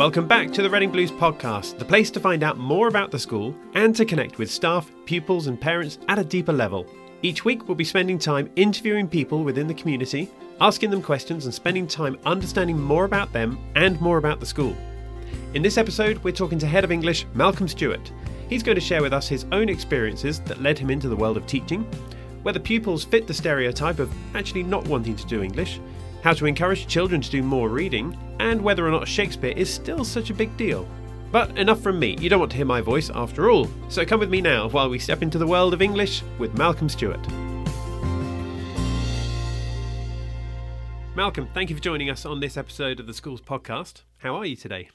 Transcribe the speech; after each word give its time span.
Welcome 0.00 0.26
back 0.26 0.50
to 0.52 0.62
the 0.62 0.70
Reading 0.70 0.90
Blues 0.90 1.10
podcast, 1.10 1.76
the 1.78 1.84
place 1.84 2.10
to 2.12 2.20
find 2.20 2.42
out 2.42 2.56
more 2.56 2.88
about 2.88 3.10
the 3.10 3.18
school 3.18 3.54
and 3.74 3.94
to 3.96 4.06
connect 4.06 4.38
with 4.38 4.50
staff, 4.50 4.90
pupils, 5.04 5.46
and 5.46 5.60
parents 5.60 5.98
at 6.08 6.18
a 6.18 6.24
deeper 6.24 6.54
level. 6.54 6.86
Each 7.20 7.44
week, 7.44 7.68
we'll 7.68 7.74
be 7.74 7.84
spending 7.84 8.18
time 8.18 8.50
interviewing 8.56 9.06
people 9.06 9.44
within 9.44 9.66
the 9.66 9.74
community, 9.74 10.30
asking 10.58 10.88
them 10.88 11.02
questions, 11.02 11.44
and 11.44 11.52
spending 11.52 11.86
time 11.86 12.18
understanding 12.24 12.80
more 12.80 13.04
about 13.04 13.30
them 13.34 13.58
and 13.74 14.00
more 14.00 14.16
about 14.16 14.40
the 14.40 14.46
school. 14.46 14.74
In 15.52 15.60
this 15.60 15.76
episode, 15.76 16.16
we're 16.24 16.32
talking 16.32 16.58
to 16.60 16.66
Head 16.66 16.84
of 16.84 16.92
English 16.92 17.26
Malcolm 17.34 17.68
Stewart. 17.68 18.10
He's 18.48 18.62
going 18.62 18.76
to 18.76 18.80
share 18.80 19.02
with 19.02 19.12
us 19.12 19.28
his 19.28 19.44
own 19.52 19.68
experiences 19.68 20.40
that 20.46 20.62
led 20.62 20.78
him 20.78 20.88
into 20.88 21.10
the 21.10 21.16
world 21.16 21.36
of 21.36 21.46
teaching, 21.46 21.82
whether 22.42 22.58
pupils 22.58 23.04
fit 23.04 23.26
the 23.26 23.34
stereotype 23.34 23.98
of 23.98 24.10
actually 24.34 24.62
not 24.62 24.88
wanting 24.88 25.14
to 25.16 25.26
do 25.26 25.42
English, 25.42 25.78
how 26.22 26.32
to 26.32 26.46
encourage 26.46 26.86
children 26.86 27.20
to 27.20 27.30
do 27.30 27.42
more 27.42 27.68
reading, 27.68 28.16
and 28.38 28.60
whether 28.60 28.86
or 28.86 28.90
not 28.90 29.08
Shakespeare 29.08 29.52
is 29.56 29.72
still 29.72 30.04
such 30.04 30.30
a 30.30 30.34
big 30.34 30.56
deal. 30.56 30.88
But 31.32 31.56
enough 31.58 31.80
from 31.80 31.98
me, 31.98 32.16
you 32.20 32.28
don't 32.28 32.40
want 32.40 32.50
to 32.52 32.56
hear 32.56 32.66
my 32.66 32.80
voice 32.80 33.10
after 33.10 33.50
all, 33.50 33.68
so 33.88 34.04
come 34.04 34.20
with 34.20 34.30
me 34.30 34.40
now 34.40 34.68
while 34.68 34.88
we 34.88 34.98
step 34.98 35.22
into 35.22 35.38
the 35.38 35.46
world 35.46 35.72
of 35.72 35.82
English 35.82 36.22
with 36.38 36.56
Malcolm 36.58 36.88
Stewart. 36.88 37.24
Malcolm, 41.14 41.48
thank 41.54 41.70
you 41.70 41.76
for 41.76 41.82
joining 41.82 42.08
us 42.08 42.24
on 42.24 42.40
this 42.40 42.56
episode 42.56 42.98
of 42.98 43.06
the 43.06 43.14
Schools 43.14 43.40
Podcast. 43.40 44.02
How 44.18 44.34
are 44.36 44.46
you 44.46 44.56
today? 44.56 44.88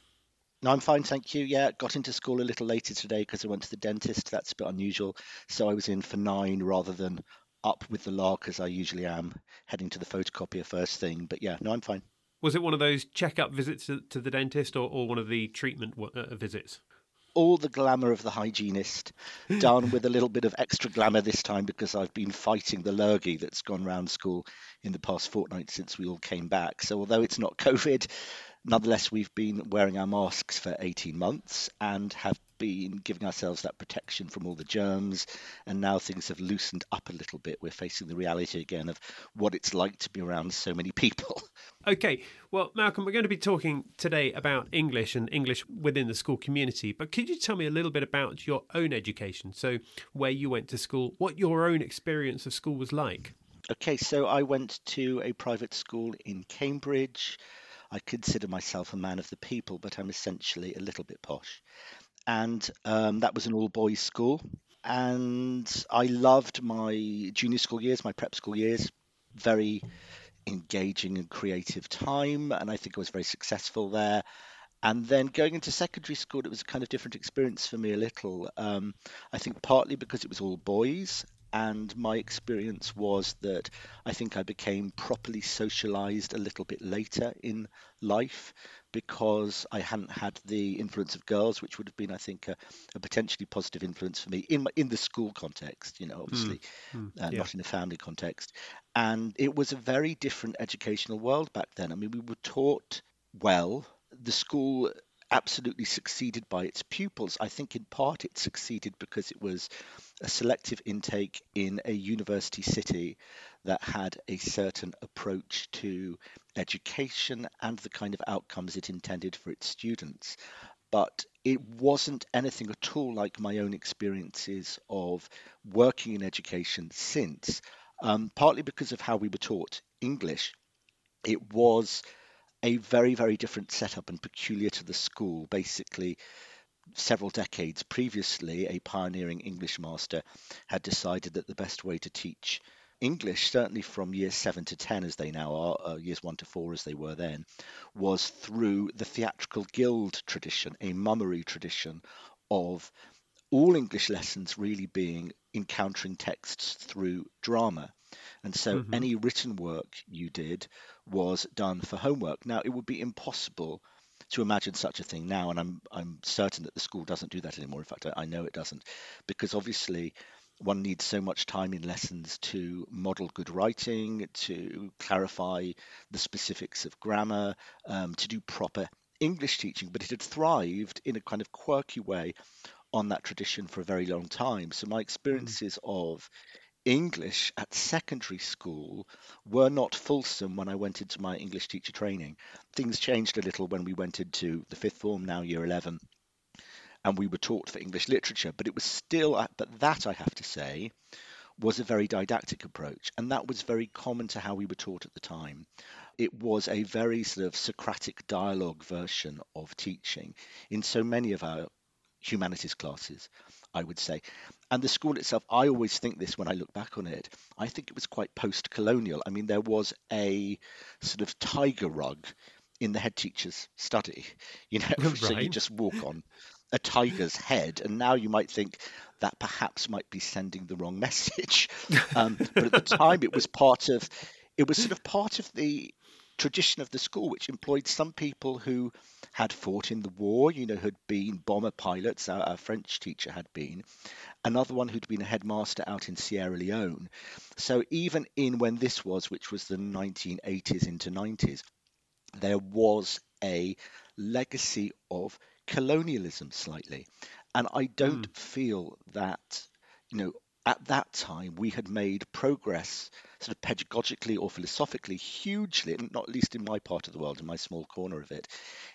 No, 0.61 0.71
I'm 0.71 0.79
fine, 0.79 1.03
thank 1.03 1.35
you. 1.35 1.45
Yeah, 1.45 1.71
got 1.77 1.95
into 1.95 2.11
school 2.11 2.41
a 2.41 2.43
little 2.43 2.65
later 2.65 2.93
today 2.93 3.19
because 3.19 3.45
I 3.45 3.47
went 3.47 3.61
to 3.63 3.69
the 3.69 3.77
dentist. 3.77 4.31
That's 4.31 4.51
a 4.51 4.55
bit 4.55 4.67
unusual. 4.67 5.15
So 5.47 5.69
I 5.69 5.73
was 5.73 5.89
in 5.89 6.01
for 6.01 6.17
nine 6.17 6.63
rather 6.63 6.93
than 6.93 7.19
up 7.65 7.83
with 7.89 8.03
the 8.03 8.11
lark 8.11 8.47
as 8.47 8.59
I 8.59 8.67
usually 8.67 9.05
am, 9.05 9.33
heading 9.65 9.89
to 9.89 9.99
the 9.99 10.05
photocopier 10.05 10.65
first 10.65 10.99
thing. 10.99 11.25
But 11.25 11.41
yeah, 11.41 11.57
no, 11.59 11.71
I'm 11.71 11.81
fine. 11.81 12.03
Was 12.41 12.55
it 12.55 12.61
one 12.61 12.73
of 12.73 12.79
those 12.79 13.05
check-up 13.05 13.51
visits 13.51 13.87
to, 13.87 14.01
to 14.09 14.21
the 14.21 14.31
dentist 14.31 14.75
or, 14.75 14.87
or 14.89 15.07
one 15.07 15.17
of 15.17 15.27
the 15.27 15.47
treatment 15.47 15.95
uh, 15.97 16.35
visits? 16.35 16.79
all 17.35 17.57
the 17.57 17.69
glamour 17.69 18.11
of 18.11 18.23
the 18.23 18.29
hygienist, 18.29 19.11
done 19.59 19.91
with 19.91 20.05
a 20.05 20.09
little 20.09 20.29
bit 20.29 20.45
of 20.45 20.55
extra 20.57 20.89
glamour 20.89 21.21
this 21.21 21.43
time 21.43 21.65
because 21.65 21.93
I've 21.93 22.13
been 22.13 22.31
fighting 22.31 22.81
the 22.81 22.93
lurgy 22.93 23.37
that's 23.37 23.61
gone 23.61 23.83
round 23.83 24.09
school 24.09 24.47
in 24.83 24.93
the 24.93 24.99
past 24.99 25.29
fortnight 25.29 25.69
since 25.69 25.99
we 25.99 26.05
all 26.05 26.17
came 26.17 26.47
back. 26.47 26.81
So 26.81 26.97
although 26.97 27.21
it's 27.21 27.37
not 27.37 27.57
COVID, 27.57 28.07
nonetheless 28.65 29.11
we've 29.11 29.33
been 29.35 29.69
wearing 29.69 29.97
our 29.97 30.07
masks 30.07 30.57
for 30.57 30.75
18 30.79 31.17
months 31.17 31.69
and 31.79 32.11
have 32.13 32.39
been 32.57 32.99
giving 33.03 33.25
ourselves 33.25 33.61
that 33.61 33.77
protection 33.77 34.27
from 34.27 34.47
all 34.47 34.55
the 34.55 34.63
germs. 34.63 35.27
And 35.65 35.81
now 35.81 35.99
things 35.99 36.29
have 36.29 36.39
loosened 36.39 36.83
up 36.91 37.09
a 37.09 37.13
little 37.13 37.39
bit. 37.39 37.59
We're 37.61 37.71
facing 37.71 38.07
the 38.07 38.15
reality 38.15 38.61
again 38.61 38.89
of 38.89 38.99
what 39.35 39.55
it's 39.55 39.73
like 39.73 39.97
to 39.99 40.09
be 40.09 40.21
around 40.21 40.53
so 40.53 40.73
many 40.73 40.91
people. 40.91 41.41
Okay, 41.87 42.23
well, 42.49 42.71
Malcolm, 42.75 43.05
we're 43.05 43.11
going 43.11 43.25
to 43.25 43.29
be 43.29 43.37
talking 43.37 43.83
today 43.95 44.33
about 44.33 44.67
English 44.71 45.15
and 45.15 45.29
English 45.31 45.63
within 45.69 46.07
the 46.07 46.15
school 46.15 46.35
community. 46.35 46.93
But 46.93 47.11
could 47.11 47.29
you 47.29 47.37
tell 47.37 47.55
me 47.55 47.67
a 47.67 47.69
little 47.69 47.91
bit 47.91 48.01
about 48.01 48.47
your 48.47 48.63
own 48.73 48.91
education? 48.91 49.53
So, 49.53 49.77
where 50.11 50.31
you 50.31 50.49
went 50.49 50.67
to 50.69 50.79
school, 50.79 51.13
what 51.19 51.37
your 51.37 51.67
own 51.67 51.83
experience 51.83 52.47
of 52.47 52.53
school 52.53 52.75
was 52.75 52.91
like? 52.91 53.35
Okay, 53.71 53.97
so 53.97 54.25
I 54.25 54.41
went 54.41 54.79
to 54.85 55.21
a 55.23 55.33
private 55.33 55.75
school 55.75 56.15
in 56.25 56.43
Cambridge. 56.45 57.37
I 57.91 57.99
consider 58.05 58.47
myself 58.47 58.93
a 58.93 58.97
man 58.97 59.19
of 59.19 59.29
the 59.29 59.37
people, 59.37 59.77
but 59.77 59.99
I'm 59.99 60.09
essentially 60.09 60.73
a 60.73 60.81
little 60.81 61.03
bit 61.03 61.21
posh 61.21 61.61
and 62.27 62.69
um, 62.83 63.19
that 63.19 63.35
was 63.35 63.45
an 63.45 63.53
all 63.53 63.69
boys 63.69 63.99
school. 63.99 64.41
And 64.83 65.85
I 65.89 66.05
loved 66.05 66.61
my 66.61 67.31
junior 67.33 67.57
school 67.57 67.81
years, 67.81 68.03
my 68.03 68.11
prep 68.13 68.35
school 68.35 68.55
years, 68.55 68.91
very 69.33 69.81
engaging 70.47 71.17
and 71.17 71.29
creative 71.29 71.89
time. 71.89 72.51
And 72.51 72.69
I 72.69 72.77
think 72.77 72.97
I 72.97 73.01
was 73.01 73.09
very 73.09 73.23
successful 73.23 73.89
there. 73.89 74.23
And 74.83 75.07
then 75.07 75.27
going 75.27 75.55
into 75.55 75.71
secondary 75.71 76.15
school, 76.15 76.41
it 76.41 76.49
was 76.49 76.61
a 76.61 76.65
kind 76.65 76.83
of 76.83 76.89
different 76.89 77.15
experience 77.15 77.65
for 77.65 77.77
me 77.77 77.93
a 77.93 77.97
little. 77.97 78.49
Um, 78.57 78.93
I 79.33 79.39
think 79.39 79.61
partly 79.63 79.95
because 79.95 80.23
it 80.23 80.29
was 80.29 80.41
all 80.41 80.57
boys 80.57 81.25
and 81.55 81.95
my 81.95 82.17
experience 82.17 82.93
was 82.97 83.35
that 83.41 83.69
I 84.05 84.11
think 84.11 84.35
I 84.35 84.43
became 84.43 84.91
properly 84.91 85.39
socialized 85.39 86.33
a 86.33 86.37
little 86.37 86.65
bit 86.65 86.81
later 86.81 87.33
in 87.41 87.69
life 88.01 88.53
because 88.91 89.65
I 89.71 89.79
hadn't 89.79 90.11
had 90.11 90.37
the 90.45 90.73
influence 90.73 91.15
of 91.15 91.25
girls, 91.25 91.61
which 91.61 91.77
would 91.77 91.87
have 91.87 91.95
been, 91.95 92.11
I 92.11 92.17
think, 92.17 92.49
a, 92.49 92.57
a 92.93 92.99
potentially 92.99 93.45
positive 93.45 93.83
influence 93.83 94.19
for 94.19 94.31
me 94.31 94.39
in 94.39 94.63
my, 94.63 94.71
in 94.75 94.89
the 94.89 94.97
school 94.97 95.31
context. 95.31 96.01
You 96.01 96.07
know, 96.07 96.23
obviously, 96.23 96.59
mm, 96.93 97.13
mm, 97.13 97.13
uh, 97.21 97.31
yeah. 97.31 97.37
not 97.37 97.53
in 97.53 97.61
a 97.61 97.63
family 97.63 97.97
context. 97.97 98.51
And 98.93 99.33
it 99.37 99.55
was 99.55 99.71
a 99.71 99.77
very 99.77 100.15
different 100.15 100.57
educational 100.59 101.19
world 101.19 101.53
back 101.53 101.69
then. 101.77 101.93
I 101.93 101.95
mean, 101.95 102.11
we 102.11 102.19
were 102.19 102.35
taught 102.43 103.01
well. 103.39 103.85
The 104.21 104.31
school 104.33 104.91
absolutely 105.31 105.85
succeeded 105.85 106.47
by 106.49 106.65
its 106.65 106.83
pupils. 106.83 107.37
I 107.39 107.49
think 107.49 107.75
in 107.75 107.85
part 107.85 108.25
it 108.25 108.37
succeeded 108.37 108.93
because 108.99 109.31
it 109.31 109.41
was 109.41 109.69
a 110.21 110.29
selective 110.29 110.81
intake 110.85 111.41
in 111.53 111.81
a 111.85 111.91
university 111.91 112.61
city 112.61 113.17
that 113.65 113.81
had 113.81 114.17
a 114.27 114.37
certain 114.37 114.93
approach 115.01 115.69
to 115.71 116.17
education 116.55 117.47
and 117.61 117.77
the 117.79 117.89
kind 117.89 118.13
of 118.13 118.21
outcomes 118.27 118.75
it 118.75 118.89
intended 118.89 119.35
for 119.35 119.51
its 119.51 119.67
students. 119.67 120.37
But 120.91 121.25
it 121.43 121.61
wasn't 121.61 122.25
anything 122.33 122.69
at 122.69 122.95
all 122.95 123.13
like 123.13 123.39
my 123.39 123.57
own 123.57 123.73
experiences 123.73 124.79
of 124.89 125.27
working 125.65 126.13
in 126.13 126.23
education 126.23 126.89
since, 126.91 127.61
um, 128.01 128.31
partly 128.35 128.61
because 128.61 128.91
of 128.91 129.01
how 129.01 129.17
we 129.17 129.27
were 129.27 129.37
taught 129.37 129.81
English. 130.01 130.53
It 131.25 131.51
was 131.51 132.03
a 132.65 132.77
very, 132.77 133.13
very 133.13 133.37
different 133.37 133.71
setup 133.71 134.09
and 134.09 134.19
peculiar 134.19 134.71
to 134.71 134.83
the 134.83 134.93
school. 134.93 135.45
Basically, 135.51 136.17
several 136.95 137.29
decades 137.29 137.83
previously, 137.83 138.65
a 138.65 138.79
pioneering 138.79 139.39
English 139.41 139.77
master 139.77 140.23
had 140.65 140.81
decided 140.81 141.35
that 141.35 141.45
the 141.45 141.53
best 141.53 141.83
way 141.83 141.99
to 141.99 142.09
teach 142.09 142.61
English, 142.99 143.51
certainly 143.51 143.83
from 143.83 144.15
years 144.15 144.33
seven 144.33 144.65
to 144.65 144.75
ten, 144.75 145.03
as 145.03 145.15
they 145.15 145.29
now 145.29 145.53
are, 145.53 145.77
uh, 145.85 145.95
years 145.97 146.23
one 146.23 146.37
to 146.37 146.45
four, 146.45 146.73
as 146.73 146.83
they 146.83 146.95
were 146.95 147.13
then, 147.13 147.45
was 147.93 148.29
through 148.29 148.89
the 148.95 149.05
theatrical 149.05 149.65
guild 149.71 150.23
tradition, 150.25 150.75
a 150.81 150.91
mummery 150.93 151.43
tradition 151.43 152.01
of 152.49 152.91
all 153.51 153.75
English 153.75 154.09
lessons 154.09 154.57
really 154.57 154.87
being 154.87 155.31
encountering 155.53 156.15
texts 156.15 156.73
through 156.73 157.25
drama. 157.43 157.93
And 158.43 158.55
so 158.55 158.79
mm-hmm. 158.79 158.93
any 158.93 159.15
written 159.15 159.55
work 159.55 159.97
you 160.07 160.31
did 160.31 160.67
was 161.07 161.47
done 161.55 161.81
for 161.81 161.97
homework. 161.97 162.45
Now, 162.45 162.61
it 162.63 162.69
would 162.69 162.85
be 162.85 163.01
impossible 163.01 163.81
to 164.31 164.41
imagine 164.41 164.73
such 164.73 164.99
a 164.99 165.03
thing 165.03 165.27
now, 165.27 165.49
and 165.49 165.59
I'm 165.59 165.81
I'm 165.91 166.19
certain 166.23 166.63
that 166.63 166.73
the 166.73 166.79
school 166.79 167.03
doesn't 167.03 167.31
do 167.31 167.41
that 167.41 167.57
anymore. 167.57 167.81
In 167.81 167.85
fact, 167.85 168.05
I, 168.05 168.21
I 168.21 168.25
know 168.25 168.45
it 168.45 168.53
doesn't, 168.53 168.83
because 169.27 169.53
obviously 169.53 170.13
one 170.59 170.81
needs 170.81 171.03
so 171.03 171.19
much 171.19 171.45
time 171.45 171.73
in 171.73 171.81
lessons 171.81 172.37
to 172.39 172.87
model 172.89 173.29
good 173.33 173.49
writing, 173.49 174.27
to 174.33 174.91
clarify 174.99 175.71
the 176.11 176.17
specifics 176.17 176.85
of 176.85 176.99
grammar, 176.99 177.55
um, 177.87 178.15
to 178.15 178.27
do 178.27 178.39
proper 178.41 178.87
English 179.19 179.57
teaching. 179.57 179.89
But 179.91 180.03
it 180.03 180.11
had 180.11 180.21
thrived 180.21 181.01
in 181.03 181.17
a 181.17 181.21
kind 181.21 181.41
of 181.41 181.51
quirky 181.51 181.99
way 181.99 182.33
on 182.93 183.09
that 183.09 183.23
tradition 183.23 183.67
for 183.67 183.81
a 183.81 183.85
very 183.85 184.05
long 184.05 184.27
time. 184.27 184.71
So 184.71 184.87
my 184.87 184.99
mm. 184.99 185.01
experiences 185.01 185.77
mm. 185.83 186.13
of 186.13 186.29
English 186.85 187.51
at 187.57 187.73
secondary 187.73 188.37
school 188.37 189.07
were 189.43 189.71
not 189.71 189.95
fulsome 189.95 190.55
when 190.55 190.69
I 190.69 190.75
went 190.75 191.01
into 191.01 191.19
my 191.19 191.35
English 191.35 191.67
teacher 191.67 191.91
training. 191.91 192.37
Things 192.73 192.99
changed 192.99 193.39
a 193.39 193.41
little 193.41 193.67
when 193.67 193.83
we 193.83 193.93
went 193.93 194.19
into 194.19 194.63
the 194.69 194.75
fifth 194.75 194.99
form, 194.99 195.25
now 195.25 195.41
year 195.41 195.65
11, 195.65 195.99
and 197.03 197.17
we 197.17 197.25
were 197.25 197.39
taught 197.39 197.71
for 197.71 197.79
English 197.79 198.07
literature, 198.07 198.51
but 198.55 198.67
it 198.67 198.75
was 198.75 198.83
still, 198.83 199.33
uh, 199.33 199.47
but 199.57 199.79
that 199.79 200.05
I 200.05 200.13
have 200.13 200.35
to 200.35 200.43
say, 200.43 200.91
was 201.57 201.79
a 201.79 201.83
very 201.83 202.07
didactic 202.07 202.65
approach, 202.65 203.11
and 203.17 203.31
that 203.31 203.47
was 203.47 203.63
very 203.63 203.87
common 203.87 204.27
to 204.27 204.39
how 204.39 204.53
we 204.53 204.67
were 204.67 204.75
taught 204.75 205.07
at 205.07 205.13
the 205.15 205.19
time. 205.19 205.65
It 206.19 206.35
was 206.35 206.67
a 206.67 206.83
very 206.83 207.23
sort 207.23 207.47
of 207.47 207.55
Socratic 207.55 208.27
dialogue 208.27 208.83
version 208.83 209.39
of 209.55 209.75
teaching 209.75 210.35
in 210.69 210.83
so 210.83 211.03
many 211.03 211.31
of 211.31 211.43
our 211.43 211.67
humanities 212.19 212.75
classes. 212.75 213.29
I 213.75 213.83
would 213.83 213.99
say. 213.99 214.21
And 214.71 214.81
the 214.81 214.87
school 214.87 215.17
itself, 215.17 215.43
I 215.49 215.67
always 215.67 215.99
think 215.99 216.17
this 216.17 216.37
when 216.37 216.47
I 216.47 216.53
look 216.53 216.73
back 216.73 216.97
on 216.97 217.05
it, 217.05 217.29
I 217.57 217.67
think 217.67 217.89
it 217.89 217.95
was 217.95 218.07
quite 218.07 218.33
post 218.33 218.71
colonial. 218.71 219.21
I 219.27 219.29
mean, 219.29 219.45
there 219.45 219.61
was 219.61 219.93
a 220.11 220.57
sort 221.01 221.21
of 221.21 221.37
tiger 221.37 221.89
rug 221.89 222.25
in 222.79 222.93
the 222.93 222.99
head 222.99 223.15
teacher's 223.15 223.67
study, 223.75 224.25
you 224.69 224.79
know, 224.79 224.87
right. 224.97 225.17
so 225.17 225.37
you 225.37 225.49
just 225.49 225.69
walk 225.69 226.03
on 226.03 226.23
a 226.71 226.79
tiger's 226.79 227.35
head. 227.35 227.81
And 227.83 227.97
now 227.97 228.15
you 228.15 228.29
might 228.29 228.49
think 228.49 228.77
that 229.19 229.37
perhaps 229.39 229.89
might 229.89 230.09
be 230.09 230.19
sending 230.19 230.65
the 230.65 230.75
wrong 230.75 230.99
message. 231.07 231.69
Um, 232.15 232.37
but 232.53 232.65
at 232.65 232.71
the 232.71 232.81
time, 232.81 233.19
it 233.23 233.35
was 233.35 233.45
part 233.45 233.89
of, 233.89 234.09
it 234.57 234.67
was 234.67 234.77
sort 234.77 234.93
of 234.93 235.03
part 235.03 235.39
of 235.39 235.51
the 235.53 235.93
tradition 236.37 236.81
of 236.81 236.89
the 236.91 236.99
school, 236.99 237.29
which 237.29 237.49
employed 237.49 237.87
some 237.87 238.13
people 238.13 238.57
who 238.57 238.91
had 239.31 239.53
fought 239.53 239.91
in 239.91 240.01
the 240.01 240.09
war, 240.09 240.51
you 240.51 240.65
know, 240.65 240.75
had 240.75 240.95
been 241.07 241.37
bomber 241.37 241.71
pilots, 241.71 242.29
our, 242.29 242.41
our, 242.41 242.57
French 242.57 242.99
teacher 242.99 243.31
had 243.31 243.47
been, 243.53 243.83
another 244.43 244.73
one 244.73 244.87
who'd 244.87 245.07
been 245.07 245.21
a 245.21 245.25
headmaster 245.25 245.83
out 245.87 246.09
in 246.09 246.15
Sierra 246.15 246.55
Leone. 246.55 247.09
So 247.57 247.83
even 247.89 248.25
in 248.35 248.57
when 248.57 248.77
this 248.77 249.05
was, 249.05 249.31
which 249.31 249.51
was 249.51 249.65
the 249.65 249.77
1980s 249.77 250.87
into 250.87 251.11
90s, 251.11 251.63
there 252.39 252.57
was 252.57 253.19
a 253.43 253.75
legacy 254.17 254.91
of 255.09 255.37
colonialism 255.67 256.51
slightly. 256.51 257.07
And 257.53 257.67
I 257.73 257.85
don't 257.85 258.31
mm. 258.31 258.37
feel 258.37 258.97
that, 259.13 259.63
you 260.09 260.17
know, 260.17 260.33
at 260.65 260.83
that 260.85 261.11
time 261.13 261.55
we 261.55 261.69
had 261.69 261.87
made 261.87 262.29
progress 262.31 263.11
sort 263.39 263.55
of 263.55 263.61
pedagogically 263.61 264.37
or 264.39 264.49
philosophically 264.49 265.15
hugely, 265.15 265.95
not 266.11 266.27
least 266.27 266.55
in 266.55 266.63
my 266.63 266.79
part 266.79 267.07
of 267.07 267.13
the 267.13 267.19
world, 267.19 267.39
in 267.39 267.45
my 267.45 267.55
small 267.55 267.85
corner 267.85 268.19
of 268.19 268.31
it, 268.31 268.47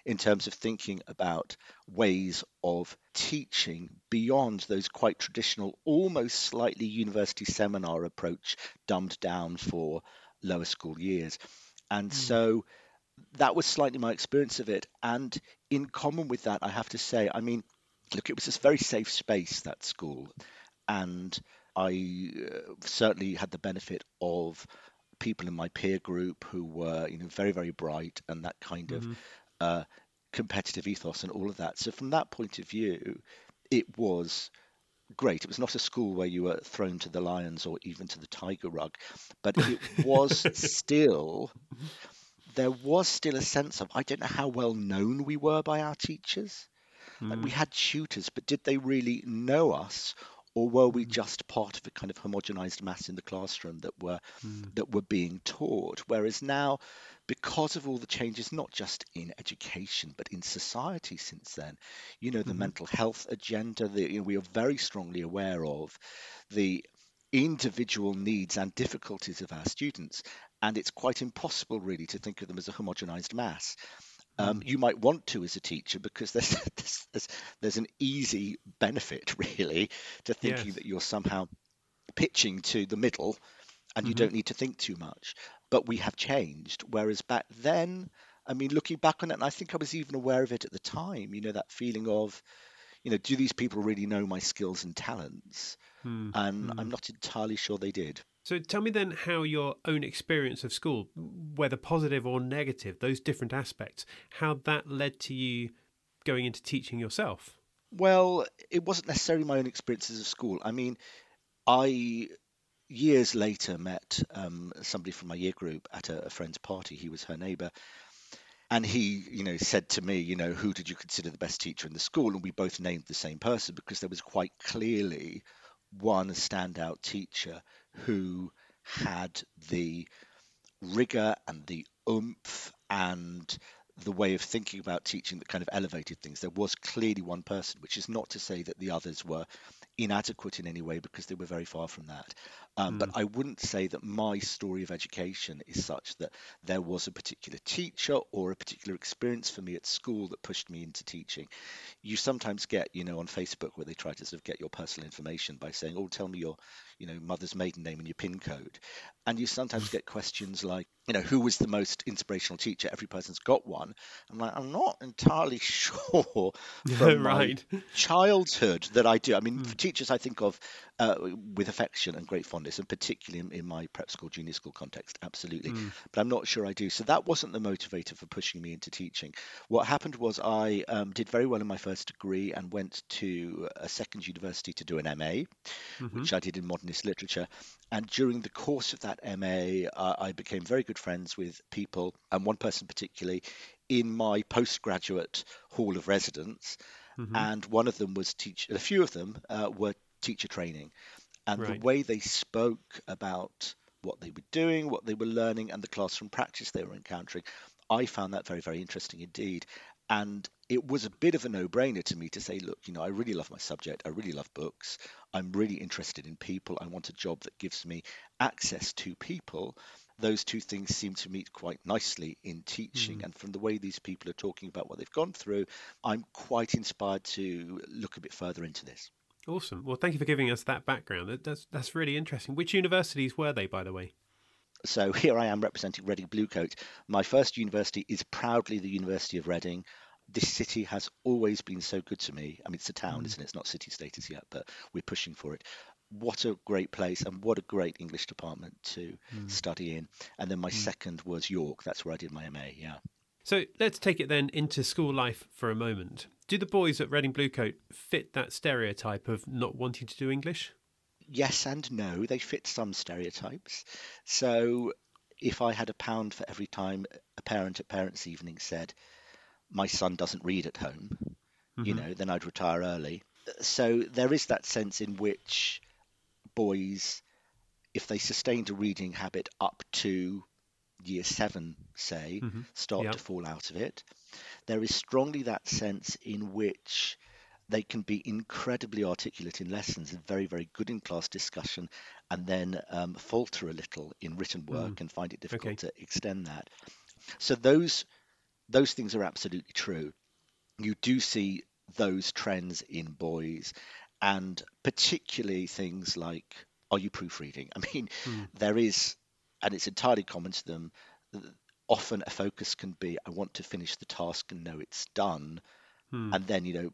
in 0.05 0.17
terms 0.17 0.47
of 0.47 0.55
thinking 0.55 1.01
about 1.07 1.57
ways 1.89 2.43
of 2.65 2.97
teaching 3.15 3.89
beyond 4.11 4.61
those 4.61 4.89
quite 4.89 5.19
traditional, 5.19 5.79
almost 5.85 6.41
slightly 6.41 6.87
university 6.87 7.45
seminar 7.45 8.05
approach 8.05 8.57
dumbed 8.89 9.19
down 9.21 9.57
for 9.57 10.03
lower 10.43 10.65
school 10.65 10.99
years. 10.99 11.39
And 11.91 12.11
mm. 12.11 12.15
so 12.15 12.65
that 13.37 13.55
was 13.55 13.67
slightly 13.67 13.99
my 13.99 14.13
experience 14.13 14.59
of 14.59 14.69
it. 14.69 14.87
And 15.03 15.37
in 15.71 15.87
common 15.87 16.29
with 16.29 16.45
that, 16.45 16.61
I 16.63 16.69
have 16.69 16.89
to 16.91 16.99
say, 16.99 17.31
I 17.33 17.41
mean, 17.41 17.63
look, 18.15 18.31
it 18.31 18.37
was 18.37 18.47
this 18.47 18.57
very 18.57 18.79
safe 18.79 19.11
space, 19.11 19.61
that 19.61 19.85
school. 19.85 20.29
And 20.89 21.39
I 21.77 22.33
uh, 22.47 22.75
certainly 22.83 23.35
had 23.35 23.51
the 23.51 23.59
benefit 23.59 24.05
of 24.21 24.67
people 25.19 25.49
in 25.49 25.55
my 25.55 25.69
peer 25.69 25.99
group 25.99 26.45
who 26.51 26.65
were, 26.65 27.09
you 27.09 27.19
know, 27.19 27.29
very, 27.29 27.53
very 27.53 27.71
bright 27.71 28.21
and 28.29 28.45
that 28.45 28.57
kind 28.61 28.89
mm-hmm. 28.89 29.11
of 29.11 29.17
uh, 29.61 29.85
competitive 30.33 30.87
ethos 30.87 31.23
and 31.23 31.33
all 31.33 31.51
of 31.51 31.59
that. 31.59 31.79
So 31.79 31.91
from 31.91 32.11
that 32.11 32.31
point 32.31 32.59
of 32.59 32.69
view, 32.69 33.21
it 33.71 33.99
was 33.99 34.51
great. 35.17 35.45
It 35.45 35.49
was 35.49 35.59
not 35.59 35.75
a 35.75 35.79
school 35.79 36.15
where 36.15 36.27
you 36.27 36.45
were 36.45 36.61
thrown 36.63 36.99
to 37.01 37.09
the 37.09 37.21
lions 37.21 37.67
or 37.67 37.79
even 37.83 38.09
to 38.09 38.19
the 38.19 38.27
tiger 38.27 38.69
rug, 38.69 38.95
but 39.43 39.57
it 39.59 39.79
was 40.05 40.47
still 40.55 41.51
there 42.55 42.71
was 42.71 43.09
still 43.09 43.37
a 43.37 43.43
sense 43.43 43.81
of 43.81 43.89
I 43.95 44.03
don't 44.03 44.21
know 44.21 44.27
how 44.27 44.49
well 44.49 44.75
known 44.75 45.25
we 45.25 45.37
were 45.37 45.63
by 45.63 45.81
our 45.81 45.95
teachers. 45.95 46.69
Mm. 47.21 47.31
Like 47.31 47.43
we 47.43 47.51
mm. 47.51 47.55
had 47.55 47.71
tutors, 47.71 48.29
but 48.29 48.47
did 48.47 48.61
they 48.65 48.77
really 48.77 49.23
know 49.27 49.73
us, 49.73 50.15
or 50.55 50.69
were 50.69 50.89
we 50.89 51.07
mm. 51.07 51.11
just 51.11 51.47
part 51.47 51.77
of 51.77 51.87
a 51.87 51.91
kind 51.91 52.11
of 52.11 52.17
homogenized 52.17 52.83
mass 52.83 53.09
in 53.09 53.15
the 53.15 53.23
classroom 53.23 53.79
that 53.81 54.03
were 54.03 54.19
mm. 54.45 54.75
that 54.75 54.93
were 54.93 55.03
being 55.03 55.41
taught? 55.45 56.03
Whereas 56.07 56.43
now, 56.43 56.79
because 57.27 57.77
of 57.77 57.89
all 57.89 57.99
the 57.99 58.07
changes, 58.07 58.53
not 58.53 58.71
just 58.73 59.05
in 59.15 59.33
education 59.39 60.15
but 60.17 60.29
in 60.33 60.43
society 60.43 61.17
since 61.17 61.55
then, 61.55 61.77
you 62.21 62.31
know, 62.31 62.43
the 62.43 62.51
mm-hmm. 62.51 62.59
mental 62.59 62.87
health 62.87 63.27
agenda 63.31 63.87
that 63.87 64.11
you 64.11 64.19
know, 64.19 64.25
we 64.25 64.37
are 64.37 64.53
very 64.53 64.77
strongly 64.77 65.21
aware 65.21 65.65
of, 65.65 65.97
the 66.51 66.85
individual 67.33 68.15
needs 68.15 68.57
and 68.57 68.75
difficulties 68.75 69.41
of 69.41 69.53
our 69.53 69.65
students, 69.67 70.23
and 70.63 70.77
it's 70.77 70.91
quite 70.91 71.23
impossible 71.23 71.81
really 71.81 72.07
to 72.07 72.19
think 72.19 72.43
of 72.43 72.49
them 72.49 72.59
as 72.59 72.69
a 72.69 72.73
homogenized 72.73 73.35
mass. 73.35 73.77
Um, 74.39 74.61
mm. 74.61 74.67
you 74.67 74.79
might 74.79 74.99
want 74.99 75.27
to 75.29 75.45
as 75.45 75.57
a 75.57 75.61
teacher 75.61 75.99
because 75.99 76.33
there's, 76.33 76.51
there's, 77.13 77.29
there's 77.61 77.77
an 77.77 77.87
easy 77.99 78.57
benefit 78.79 79.35
really 79.39 79.91
to 80.25 80.35
thinking 80.35 80.67
yes. 80.67 80.75
that 80.77 80.87
you're 80.87 81.01
somehow 81.01 81.47
pitching 82.17 82.61
to 82.61 82.87
the 82.87 82.97
middle 82.97 83.37
and 83.97 84.07
you 84.07 84.15
mm-hmm. 84.15 84.25
don't 84.25 84.33
need 84.33 84.47
to 84.47 84.55
think 84.55 84.79
too 84.79 84.97
much. 84.99 85.35
But 85.71 85.87
we 85.87 85.99
have 85.99 86.17
changed. 86.17 86.85
Whereas 86.91 87.23
back 87.23 87.47
then, 87.61 88.09
I 88.47 88.55
mean, 88.55 88.71
looking 88.71 88.97
back 88.97 89.23
on 89.23 89.31
it, 89.31 89.35
and 89.35 89.45
I 89.45 89.51
think 89.51 89.75
I 89.75 89.79
was 89.79 89.95
even 89.95 90.15
aware 90.15 90.43
of 90.43 90.53
it 90.53 90.65
at 90.65 90.73
the 90.73 90.79
time, 90.79 91.35
you 91.35 91.41
know, 91.41 91.53
that 91.53 91.71
feeling 91.71 92.09
of, 92.09 92.43
you 93.03 93.11
know, 93.11 93.17
do 93.17 93.37
these 93.37 93.53
people 93.53 93.83
really 93.83 94.07
know 94.07 94.27
my 94.27 94.39
skills 94.39 94.85
and 94.85 94.95
talents? 94.95 95.77
Mm. 96.05 96.33
And 96.35 96.71
mm. 96.71 96.75
I'm 96.79 96.91
not 96.91 97.09
entirely 97.11 97.57
sure 97.57 97.79
they 97.79 97.93
did. 97.93 98.21
So 98.43 98.59
tell 98.59 98.81
me 98.81 98.91
then 98.91 99.11
how 99.11 99.43
your 99.43 99.77
own 99.85 100.03
experience 100.03 100.65
of 100.65 100.73
school, 100.73 101.09
whether 101.15 101.77
positive 101.77 102.27
or 102.27 102.41
negative, 102.41 102.99
those 102.99 103.21
different 103.21 103.53
aspects, 103.53 104.07
how 104.31 104.61
that 104.65 104.91
led 104.91 105.21
to 105.21 105.35
you 105.35 105.71
going 106.25 106.47
into 106.47 106.63
teaching 106.63 106.99
yourself. 106.99 107.59
Well, 107.93 108.47
it 108.71 108.85
wasn't 108.85 109.09
necessarily 109.09 109.45
my 109.45 109.59
own 109.59 109.67
experiences 109.67 110.21
of 110.21 110.27
school. 110.27 110.59
I 110.63 110.71
mean, 110.71 110.97
I 111.67 112.29
years 112.89 113.35
later 113.35 113.79
met 113.79 114.23
um, 114.35 114.73
somebody 114.83 115.13
from 115.13 115.29
my 115.29 115.35
year 115.35 115.53
group 115.53 115.89
at 115.93 116.09
a, 116.09 116.27
a 116.27 116.31
friend's 116.31 116.59
party. 116.59 116.97
He 116.97 117.09
was 117.09 117.25
her 117.25 117.37
neighbour, 117.37 117.71
and 118.71 118.87
he, 118.87 119.25
you 119.31 119.45
know, 119.45 119.57
said 119.57 119.89
to 119.91 120.03
me, 120.03 120.19
you 120.19 120.37
know, 120.37 120.53
who 120.53 120.73
did 120.73 120.89
you 120.89 120.97
consider 120.97 121.31
the 121.31 121.39
best 121.39 121.61
teacher 121.61 121.87
in 121.87 121.93
the 121.93 121.99
school? 121.99 122.33
And 122.33 122.43
we 122.43 122.53
both 122.53 122.81
named 122.81 123.05
the 123.07 123.15
same 123.15 123.39
person 123.39 123.75
because 123.75 124.01
there 124.01 124.09
was 124.09 124.21
quite 124.21 124.53
clearly 124.63 125.43
one 125.99 126.31
standout 126.31 127.01
teacher 127.03 127.63
who 128.05 128.53
had 128.83 129.43
the 129.71 130.07
rigor 130.81 131.35
and 131.47 131.67
the 131.67 131.87
oomph 132.09 132.73
and 132.89 133.59
the 134.05 134.13
way 134.13 134.35
of 134.35 134.41
thinking 134.41 134.81
about 134.81 135.05
teaching 135.05 135.39
that 135.39 135.49
kind 135.49 135.63
of 135.63 135.69
elevated 135.73 136.19
things. 136.21 136.41
There 136.41 136.51
was 136.51 136.75
clearly 136.75 137.23
one 137.23 137.43
person, 137.43 137.81
which 137.81 137.97
is 137.97 138.09
not 138.09 138.31
to 138.31 138.39
say 138.39 138.63
that 138.63 138.79
the 138.79 138.93
others 138.93 139.25
were 139.25 139.45
inadequate 140.05 140.61
in 140.61 140.67
any 140.67 140.83
way 140.83 140.99
because 140.99 141.27
they 141.27 141.35
were 141.35 141.47
very 141.47 141.65
far 141.65 141.89
from 141.89 142.07
that. 142.07 142.35
Um, 142.77 142.95
mm. 142.95 142.99
But 143.01 143.11
I 143.15 143.25
wouldn't 143.25 143.61
say 143.61 143.87
that 143.89 144.03
my 144.03 144.39
story 144.39 144.83
of 144.83 144.91
education 144.91 145.63
is 145.67 145.85
such 145.85 146.17
that 146.17 146.33
there 146.65 146.81
was 146.81 147.07
a 147.07 147.13
particular 147.13 147.59
teacher 147.65 148.19
or 148.33 148.51
a 148.51 148.57
particular 148.57 148.95
experience 148.95 149.51
for 149.51 149.63
me 149.63 149.77
at 149.77 149.87
school 149.87 150.29
that 150.29 150.43
pushed 150.43 150.71
me 150.71 150.83
into 150.83 151.05
teaching. 151.05 151.47
You 152.03 152.17
sometimes 152.17 152.67
get, 152.67 152.89
you 152.93 153.05
know, 153.05 153.19
on 153.19 153.27
Facebook 153.27 153.71
where 153.75 153.85
they 153.85 153.95
try 153.95 154.13
to 154.13 154.25
sort 154.25 154.41
of 154.41 154.45
get 154.45 154.61
your 154.61 154.71
personal 154.71 155.07
information 155.07 155.57
by 155.57 155.73
saying, 155.73 155.97
"Oh, 155.97 156.09
tell 156.09 156.29
me 156.29 156.39
your, 156.39 156.57
you 156.99 157.07
know, 157.07 157.19
mother's 157.21 157.55
maiden 157.55 157.83
name 157.83 157.99
and 157.99 158.09
your 158.09 158.15
PIN 158.15 158.39
code," 158.39 158.79
and 159.27 159.39
you 159.39 159.47
sometimes 159.47 159.89
get 159.91 160.07
questions 160.07 160.65
like, 160.65 160.87
you 161.07 161.15
know, 161.15 161.21
who 161.21 161.41
was 161.41 161.59
the 161.59 161.67
most 161.67 162.05
inspirational 162.07 162.57
teacher? 162.57 162.89
Every 162.93 163.07
person's 163.07 163.39
got 163.39 163.67
one. 163.67 163.95
I'm 164.31 164.39
like, 164.39 164.53
I'm 164.55 164.71
not 164.73 164.97
entirely 165.03 165.59
sure 165.63 166.53
from 166.97 167.27
right. 167.27 167.65
my 167.73 167.81
childhood 167.95 168.89
that 168.93 169.07
I 169.07 169.19
do. 169.19 169.35
I 169.35 169.41
mean, 169.41 169.59
mm. 169.59 169.67
for 169.67 169.77
teachers, 169.77 170.11
I 170.11 170.19
think 170.19 170.41
of 170.41 170.59
uh, 170.99 171.17
with 171.55 171.69
affection 171.69 172.15
and 172.15 172.27
great 172.27 172.47
fondness, 172.47 172.79
and 172.79 172.89
particularly 172.89 173.41
in, 173.41 173.53
in, 173.53 173.67
my 173.67 173.87
prep 173.93 174.11
school, 174.11 174.29
junior 174.29 174.53
school 174.53 174.73
context, 174.73 175.19
absolutely. 175.23 175.71
Mm. 175.71 175.91
But 176.13 176.21
I'm 176.21 176.29
not 176.29 176.47
sure 176.47 176.67
I 176.67 176.75
do. 176.75 176.91
So 176.91 177.05
that 177.05 177.27
wasn't 177.27 177.53
the 177.53 177.61
motivator 177.61 178.17
for 178.17 178.27
pushing 178.27 178.61
me 178.61 178.73
into 178.73 178.91
teaching. 178.91 179.35
What 179.69 179.87
happened 179.87 180.17
was 180.17 180.39
I 180.39 180.85
um, 180.89 181.11
did 181.11 181.29
very 181.29 181.47
well 181.47 181.61
in 181.61 181.67
my 181.67 181.79
first 181.79 182.09
degree 182.09 182.53
and 182.53 182.73
went 182.73 183.03
to 183.11 183.69
a 183.77 183.89
second 183.89 184.27
university 184.27 184.73
to 184.75 184.85
do 184.85 184.99
an 184.99 185.05
MA, 185.05 185.45
mm-hmm. 185.99 186.21
which 186.21 186.33
I 186.33 186.41
did 186.41 186.57
in 186.57 186.67
modernist 186.67 187.05
literature. 187.05 187.49
And 187.91 188.07
during 188.07 188.41
the 188.41 188.51
course 188.51 188.93
of 188.93 189.01
that 189.01 189.10
MA, 189.25 189.89
uh, 189.89 190.15
I 190.19 190.33
became 190.33 190.63
very 190.63 190.83
good 190.83 190.99
friends 190.99 191.37
with 191.37 191.61
people, 191.71 192.15
and 192.31 192.45
one 192.45 192.57
person 192.57 192.87
particularly 192.87 193.43
in 193.89 194.11
my 194.11 194.43
postgraduate 194.49 195.45
hall 195.71 195.97
of 195.97 196.09
residence. 196.09 196.77
Mm-hmm. 197.19 197.37
And 197.37 197.65
one 197.67 197.89
of 197.89 197.99
them 197.99 198.15
was 198.15 198.35
teach. 198.35 198.69
A 198.71 198.79
few 198.79 199.03
of 199.03 199.11
them 199.11 199.37
uh, 199.49 199.71
were 199.77 199.95
teacher 200.23 200.49
training, 200.49 200.91
and 201.47 201.61
right. 201.61 201.75
the 201.75 201.85
way 201.85 202.03
they 202.03 202.21
spoke 202.21 203.01
about 203.09 203.75
what 204.03 204.21
they 204.21 204.31
were 204.31 204.43
doing, 204.51 204.89
what 204.89 205.05
they 205.05 205.15
were 205.15 205.27
learning, 205.27 205.71
and 205.71 205.83
the 205.83 205.89
classroom 205.89 206.31
practice 206.31 206.71
they 206.71 206.85
were 206.85 206.95
encountering, 206.95 207.45
I 207.91 208.07
found 208.07 208.35
that 208.35 208.47
very, 208.47 208.61
very 208.61 208.81
interesting 208.81 209.21
indeed. 209.21 209.67
And 210.11 210.49
it 210.69 210.85
was 210.85 211.05
a 211.05 211.11
bit 211.11 211.37
of 211.37 211.45
a 211.45 211.49
no 211.49 211.69
brainer 211.69 212.03
to 212.05 212.17
me 212.17 212.29
to 212.31 212.41
say, 212.41 212.59
look, 212.59 212.79
you 212.85 212.93
know, 212.93 213.03
I 213.03 213.09
really 213.09 213.33
love 213.33 213.51
my 213.51 213.59
subject. 213.59 214.03
I 214.05 214.09
really 214.09 214.33
love 214.33 214.53
books. 214.55 214.99
I'm 215.33 215.53
really 215.53 215.77
interested 215.77 216.27
in 216.27 216.37
people. 216.37 216.77
I 216.81 216.89
want 216.89 217.09
a 217.09 217.13
job 217.13 217.41
that 217.43 217.59
gives 217.59 217.87
me 217.87 218.03
access 218.41 218.93
to 218.95 219.15
people. 219.15 219.77
Those 220.19 220.45
two 220.45 220.61
things 220.61 220.95
seem 220.95 221.15
to 221.15 221.31
meet 221.31 221.53
quite 221.53 221.79
nicely 221.85 222.39
in 222.43 222.63
teaching. 222.63 223.19
Mm. 223.19 223.25
And 223.25 223.35
from 223.39 223.53
the 223.53 223.61
way 223.61 223.79
these 223.79 224.01
people 224.01 224.29
are 224.31 224.35
talking 224.35 224.69
about 224.69 224.91
what 224.91 224.99
they've 224.99 225.11
gone 225.11 225.33
through, 225.33 225.67
I'm 226.03 226.25
quite 226.33 226.75
inspired 226.75 227.25
to 227.25 227.81
look 227.89 228.17
a 228.17 228.21
bit 228.21 228.33
further 228.33 228.65
into 228.65 228.85
this. 228.85 229.11
Awesome. 229.47 229.85
Well, 229.85 229.97
thank 229.97 230.13
you 230.15 230.19
for 230.19 230.25
giving 230.25 230.51
us 230.51 230.65
that 230.65 230.85
background. 230.87 231.41
That's 231.43 231.67
that's 231.71 231.95
really 231.95 232.17
interesting. 232.17 232.55
Which 232.55 232.75
universities 232.75 233.39
were 233.39 233.53
they, 233.53 233.67
by 233.67 233.85
the 233.85 233.93
way? 233.93 234.13
So 234.85 235.13
here 235.13 235.39
I 235.39 235.47
am 235.47 235.61
representing 235.61 236.07
Reading 236.07 236.27
Bluecoat. 236.27 236.75
My 237.09 237.23
first 237.23 237.57
university 237.57 238.05
is 238.09 238.23
proudly 238.23 238.79
the 238.79 238.89
University 238.89 239.39
of 239.39 239.49
Reading. 239.49 239.85
This 240.29 240.49
city 240.49 240.85
has 240.85 241.11
always 241.25 241.61
been 241.61 241.81
so 241.81 242.01
good 242.01 242.21
to 242.21 242.35
me. 242.35 242.61
I 242.65 242.69
mean, 242.69 242.77
it's 242.77 242.89
a 242.89 242.93
town, 242.93 243.23
mm. 243.23 243.27
isn't 243.27 243.41
it? 243.41 243.45
It's 243.45 243.55
not 243.55 243.67
city 243.67 243.91
status 243.91 244.31
yet, 244.31 244.45
but 244.51 244.69
we're 244.93 245.03
pushing 245.03 245.35
for 245.35 245.55
it. 245.55 245.65
What 246.11 246.45
a 246.45 246.57
great 246.65 246.91
place 246.91 247.23
and 247.23 247.43
what 247.43 247.59
a 247.59 247.63
great 247.63 247.97
English 248.01 248.27
department 248.27 248.77
to 248.83 249.17
mm. 249.35 249.51
study 249.51 249.97
in. 249.97 250.09
And 250.39 250.51
then 250.51 250.59
my 250.59 250.71
mm. 250.71 250.75
second 250.75 251.23
was 251.23 251.51
York. 251.51 251.83
That's 251.83 252.05
where 252.05 252.15
I 252.15 252.17
did 252.17 252.33
my 252.33 252.49
MA. 252.49 252.67
Yeah. 252.77 252.97
So 253.43 253.65
let's 253.79 253.99
take 253.99 254.21
it 254.21 254.29
then 254.29 254.51
into 254.53 254.85
school 254.85 255.13
life 255.13 255.45
for 255.53 255.71
a 255.71 255.75
moment. 255.75 256.27
Do 256.47 256.59
the 256.59 256.67
boys 256.67 257.01
at 257.01 257.11
Reading 257.11 257.33
Bluecoat 257.33 257.75
fit 257.93 258.33
that 258.33 258.53
stereotype 258.53 259.29
of 259.29 259.47
not 259.47 259.77
wanting 259.77 260.07
to 260.09 260.17
do 260.17 260.31
English? 260.31 260.73
Yes 261.31 261.67
and 261.67 261.91
no. 261.93 262.27
They 262.27 262.39
fit 262.39 262.67
some 262.67 262.93
stereotypes. 262.93 263.85
So 264.27 264.93
if 265.41 265.63
I 265.63 265.73
had 265.73 265.89
a 265.91 265.95
pound 265.95 266.35
for 266.35 266.45
every 266.49 266.67
time 266.67 267.07
a 267.39 267.43
parent 267.43 267.81
at 267.81 267.89
parents' 267.89 268.27
evening 268.27 268.59
said, 268.59 268.93
"My 269.71 269.87
son 269.87 270.17
doesn't 270.17 270.45
read 270.45 270.67
at 270.67 270.77
home," 270.77 271.37
mm-hmm. 271.79 271.85
you 271.85 271.95
know, 271.95 272.15
then 272.15 272.31
I'd 272.31 272.45
retire 272.45 272.83
early. 272.83 273.23
So 273.61 274.03
there 274.03 274.33
is 274.33 274.47
that 274.47 274.67
sense 274.67 275.01
in 275.01 275.17
which 275.17 275.81
boys, 276.55 277.23
if 277.95 278.07
they 278.07 278.19
sustained 278.19 278.71
a 278.71 278.75
reading 278.75 279.13
habit 279.13 279.49
up 279.61 279.83
to 279.93 280.45
year 281.05 281.25
seven, 281.25 281.77
say, 281.97 282.43
Mm-hmm. 282.43 282.61
start 282.75 283.05
Yeah. 283.05 283.13
to 283.13 283.19
fall 283.19 283.47
out 283.47 283.71
of 283.71 283.77
it. 283.77 284.05
There 284.67 284.83
is 284.83 284.95
strongly 284.95 285.43
that 285.45 285.69
sense 285.69 286.17
in 286.23 286.53
which 286.53 287.19
they 287.71 287.83
can 287.83 288.03
be 288.03 288.21
incredibly 288.25 289.05
articulate 289.05 289.61
in 289.61 289.71
lessons 289.71 290.13
and 290.13 290.27
very, 290.27 290.47
very 290.47 290.69
good 290.75 290.91
in 290.91 291.01
class 291.01 291.29
discussion, 291.29 291.89
and 292.31 292.47
then 292.47 292.81
um, 292.91 293.15
falter 293.15 293.69
a 293.69 293.73
little 293.73 294.13
in 294.21 294.37
written 294.37 294.63
hmm. 294.63 294.75
work 294.75 295.01
and 295.01 295.11
find 295.11 295.33
it 295.33 295.41
difficult 295.41 295.79
to 295.79 295.93
extend 295.97 296.47
that. 296.47 296.69
So 297.39 297.55
those 297.55 298.05
those 298.69 298.93
things 298.93 299.15
are 299.15 299.25
absolutely 299.25 299.73
true. 299.73 300.13
You 300.79 300.95
do 301.03 301.21
see 301.21 301.65
those 301.97 302.33
trends 302.33 302.83
in 302.83 303.07
boys, 303.07 303.73
and 304.23 304.61
particularly 304.83 305.67
things 305.67 306.17
like 306.17 306.55
are 306.91 306.99
you 306.99 307.11
proofreading? 307.11 307.69
I 307.77 307.81
mean, 307.95 308.09
hmm. 308.25 308.43
there 308.59 308.77
is, 308.77 309.17
and 309.63 309.75
it's 309.75 309.87
entirely 309.87 310.25
common 310.25 310.53
to 310.53 310.67
them. 310.67 310.93
Often 311.89 312.25
a 312.27 312.31
focus 312.31 312.75
can 312.75 312.97
be 312.99 313.19
I 313.27 313.31
want 313.31 313.55
to 313.55 313.63
finish 313.63 313.97
the 313.97 314.07
task 314.07 314.53
and 314.53 314.65
know 314.65 314.79
it's 314.81 315.07
done, 315.15 315.61
hmm. 316.11 316.33
and 316.33 316.47
then 316.47 316.65
you 316.65 316.75
know 316.75 316.91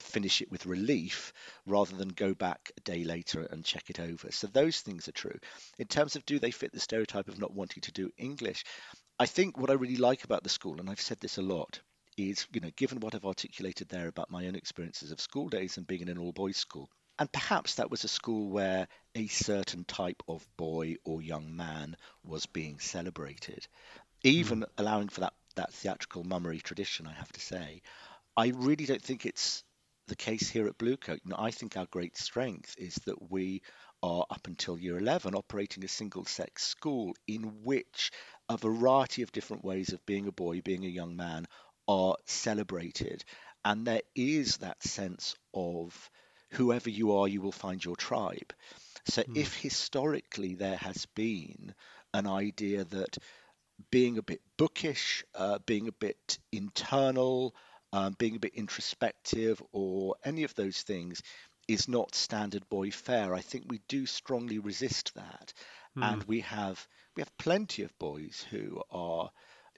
finish 0.00 0.40
it 0.42 0.50
with 0.50 0.66
relief 0.66 1.32
rather 1.66 1.96
than 1.96 2.08
go 2.08 2.34
back 2.34 2.70
a 2.76 2.80
day 2.80 3.04
later 3.04 3.42
and 3.50 3.64
check 3.64 3.90
it 3.90 4.00
over. 4.00 4.30
So 4.30 4.46
those 4.46 4.80
things 4.80 5.08
are 5.08 5.12
true. 5.12 5.38
In 5.78 5.86
terms 5.86 6.16
of 6.16 6.26
do 6.26 6.38
they 6.38 6.50
fit 6.50 6.72
the 6.72 6.80
stereotype 6.80 7.28
of 7.28 7.38
not 7.38 7.54
wanting 7.54 7.82
to 7.82 7.92
do 7.92 8.10
English, 8.16 8.64
I 9.18 9.26
think 9.26 9.58
what 9.58 9.70
I 9.70 9.74
really 9.74 9.96
like 9.96 10.24
about 10.24 10.42
the 10.42 10.48
school, 10.48 10.80
and 10.80 10.90
I've 10.90 11.00
said 11.00 11.20
this 11.20 11.38
a 11.38 11.42
lot, 11.42 11.80
is 12.16 12.46
you 12.52 12.60
know 12.60 12.70
given 12.76 13.00
what 13.00 13.14
I've 13.14 13.24
articulated 13.24 13.88
there 13.88 14.08
about 14.08 14.30
my 14.30 14.46
own 14.46 14.54
experiences 14.54 15.10
of 15.10 15.20
school 15.20 15.48
days 15.48 15.76
and 15.76 15.86
being 15.86 16.02
in 16.02 16.08
an 16.08 16.18
all 16.18 16.32
boys 16.32 16.56
school. 16.56 16.90
And 17.18 17.30
perhaps 17.30 17.76
that 17.76 17.90
was 17.90 18.02
a 18.02 18.08
school 18.08 18.50
where 18.50 18.88
a 19.14 19.28
certain 19.28 19.84
type 19.84 20.22
of 20.26 20.44
boy 20.56 20.96
or 21.04 21.22
young 21.22 21.54
man 21.54 21.96
was 22.24 22.46
being 22.46 22.80
celebrated, 22.80 23.68
even 24.24 24.58
hmm. 24.58 24.64
allowing 24.78 25.08
for 25.08 25.20
that, 25.20 25.34
that 25.54 25.72
theatrical 25.72 26.24
mummery 26.24 26.58
tradition, 26.58 27.06
I 27.06 27.12
have 27.12 27.30
to 27.32 27.40
say. 27.40 27.82
I 28.36 28.48
really 28.48 28.84
don't 28.84 29.02
think 29.02 29.26
it's 29.26 29.62
the 30.08 30.16
case 30.16 30.48
here 30.48 30.66
at 30.66 30.78
Bluecoat. 30.78 31.20
You 31.24 31.30
know, 31.30 31.36
I 31.38 31.50
think 31.50 31.76
our 31.76 31.86
great 31.86 32.16
strength 32.16 32.74
is 32.78 32.94
that 33.06 33.30
we 33.30 33.62
are 34.02 34.24
up 34.30 34.46
until 34.46 34.78
year 34.78 34.98
11 34.98 35.34
operating 35.34 35.84
a 35.84 35.88
single 35.88 36.24
sex 36.24 36.62
school 36.64 37.14
in 37.26 37.62
which 37.64 38.10
a 38.48 38.56
variety 38.56 39.22
of 39.22 39.32
different 39.32 39.64
ways 39.64 39.92
of 39.92 40.04
being 40.06 40.26
a 40.26 40.32
boy, 40.32 40.60
being 40.60 40.84
a 40.84 40.88
young 40.88 41.16
man 41.16 41.46
are 41.88 42.16
celebrated. 42.26 43.24
And 43.64 43.86
there 43.86 44.02
is 44.14 44.58
that 44.58 44.82
sense 44.82 45.34
of 45.54 46.10
whoever 46.50 46.90
you 46.90 47.16
are, 47.16 47.28
you 47.28 47.40
will 47.40 47.52
find 47.52 47.82
your 47.82 47.96
tribe. 47.96 48.52
So 49.06 49.22
if 49.34 49.54
historically 49.56 50.54
there 50.54 50.76
has 50.76 51.06
been 51.14 51.74
an 52.12 52.26
idea 52.26 52.84
that 52.84 53.18
being 53.90 54.18
a 54.18 54.22
bit 54.22 54.40
bookish, 54.56 55.24
uh, 55.34 55.58
being 55.66 55.88
a 55.88 55.92
bit 55.92 56.38
internal, 56.52 57.54
um, 57.94 58.14
being 58.18 58.36
a 58.36 58.40
bit 58.40 58.54
introspective, 58.54 59.62
or 59.72 60.16
any 60.24 60.44
of 60.44 60.54
those 60.54 60.82
things 60.82 61.22
is 61.68 61.88
not 61.88 62.14
standard 62.14 62.68
boy 62.68 62.90
fare. 62.90 63.34
I 63.34 63.40
think 63.40 63.66
we 63.68 63.80
do 63.88 64.06
strongly 64.06 64.58
resist 64.58 65.14
that, 65.14 65.54
and 66.00 66.22
we 66.24 66.40
have 66.40 66.86
we 67.16 67.20
have 67.22 67.38
plenty 67.38 67.82
of 67.84 67.98
boys 67.98 68.44
who 68.50 68.82
are 68.90 69.30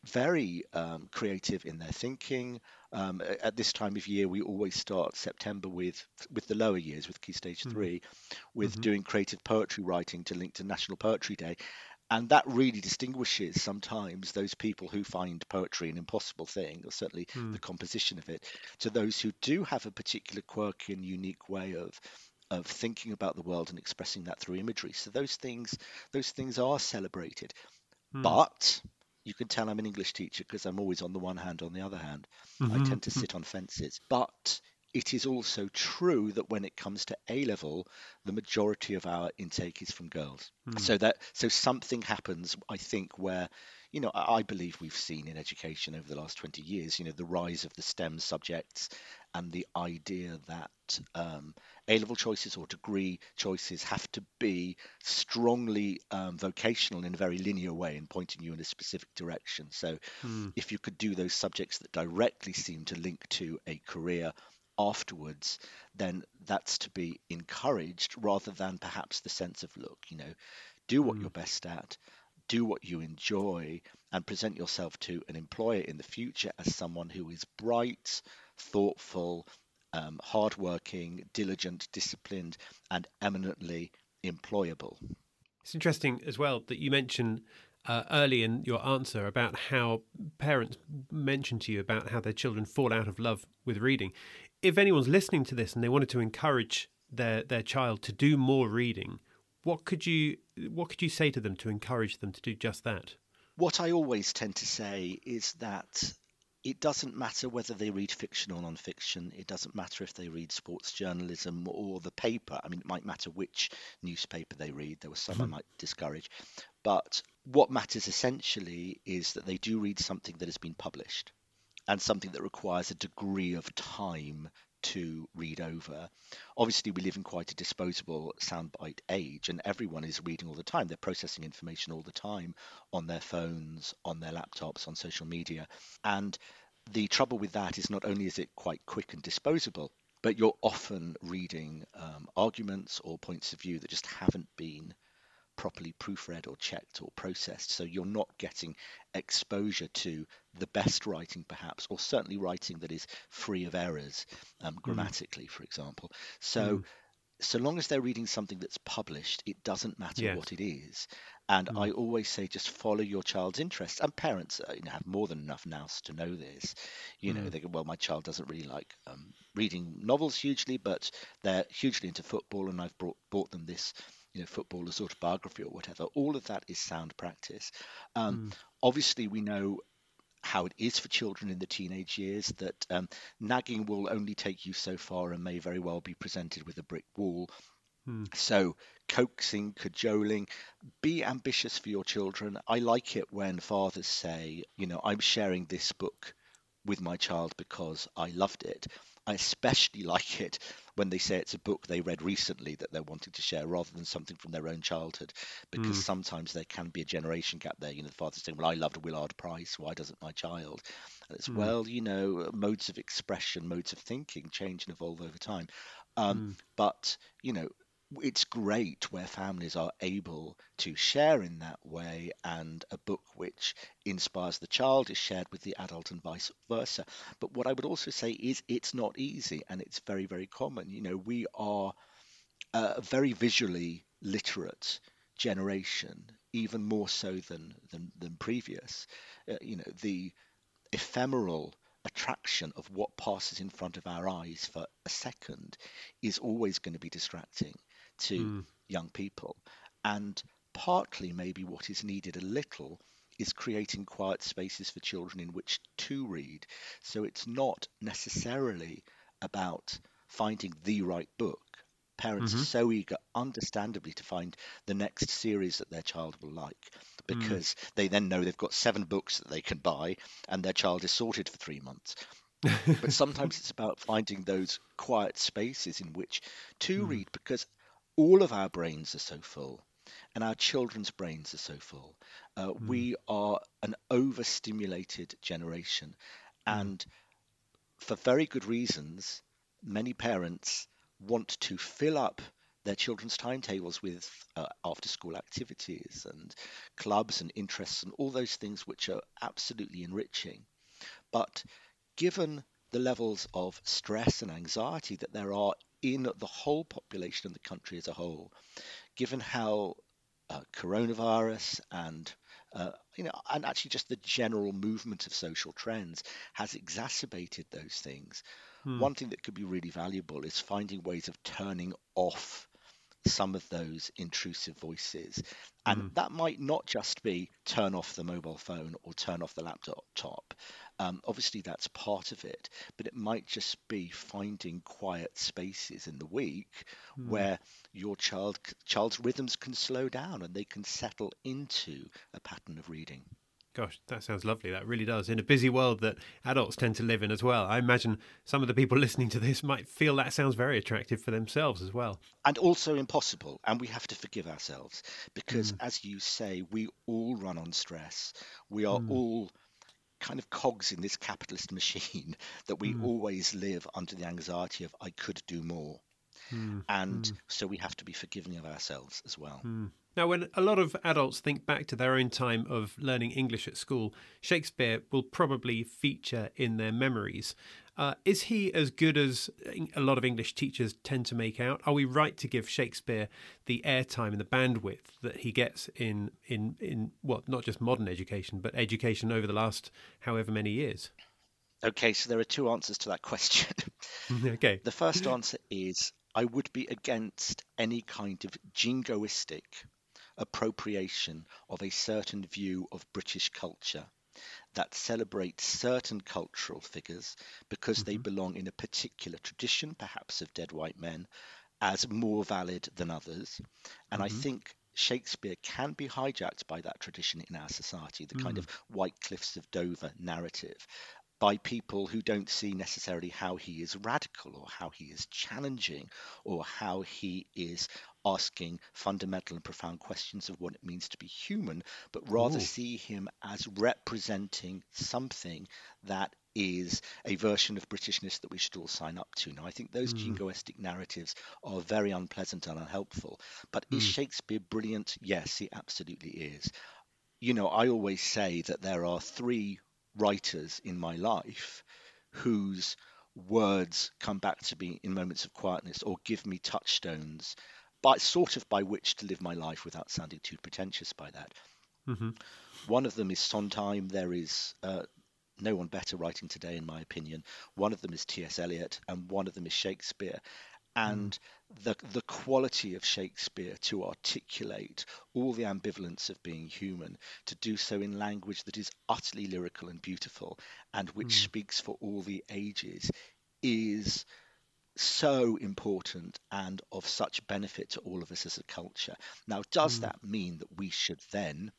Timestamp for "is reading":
130.04-130.48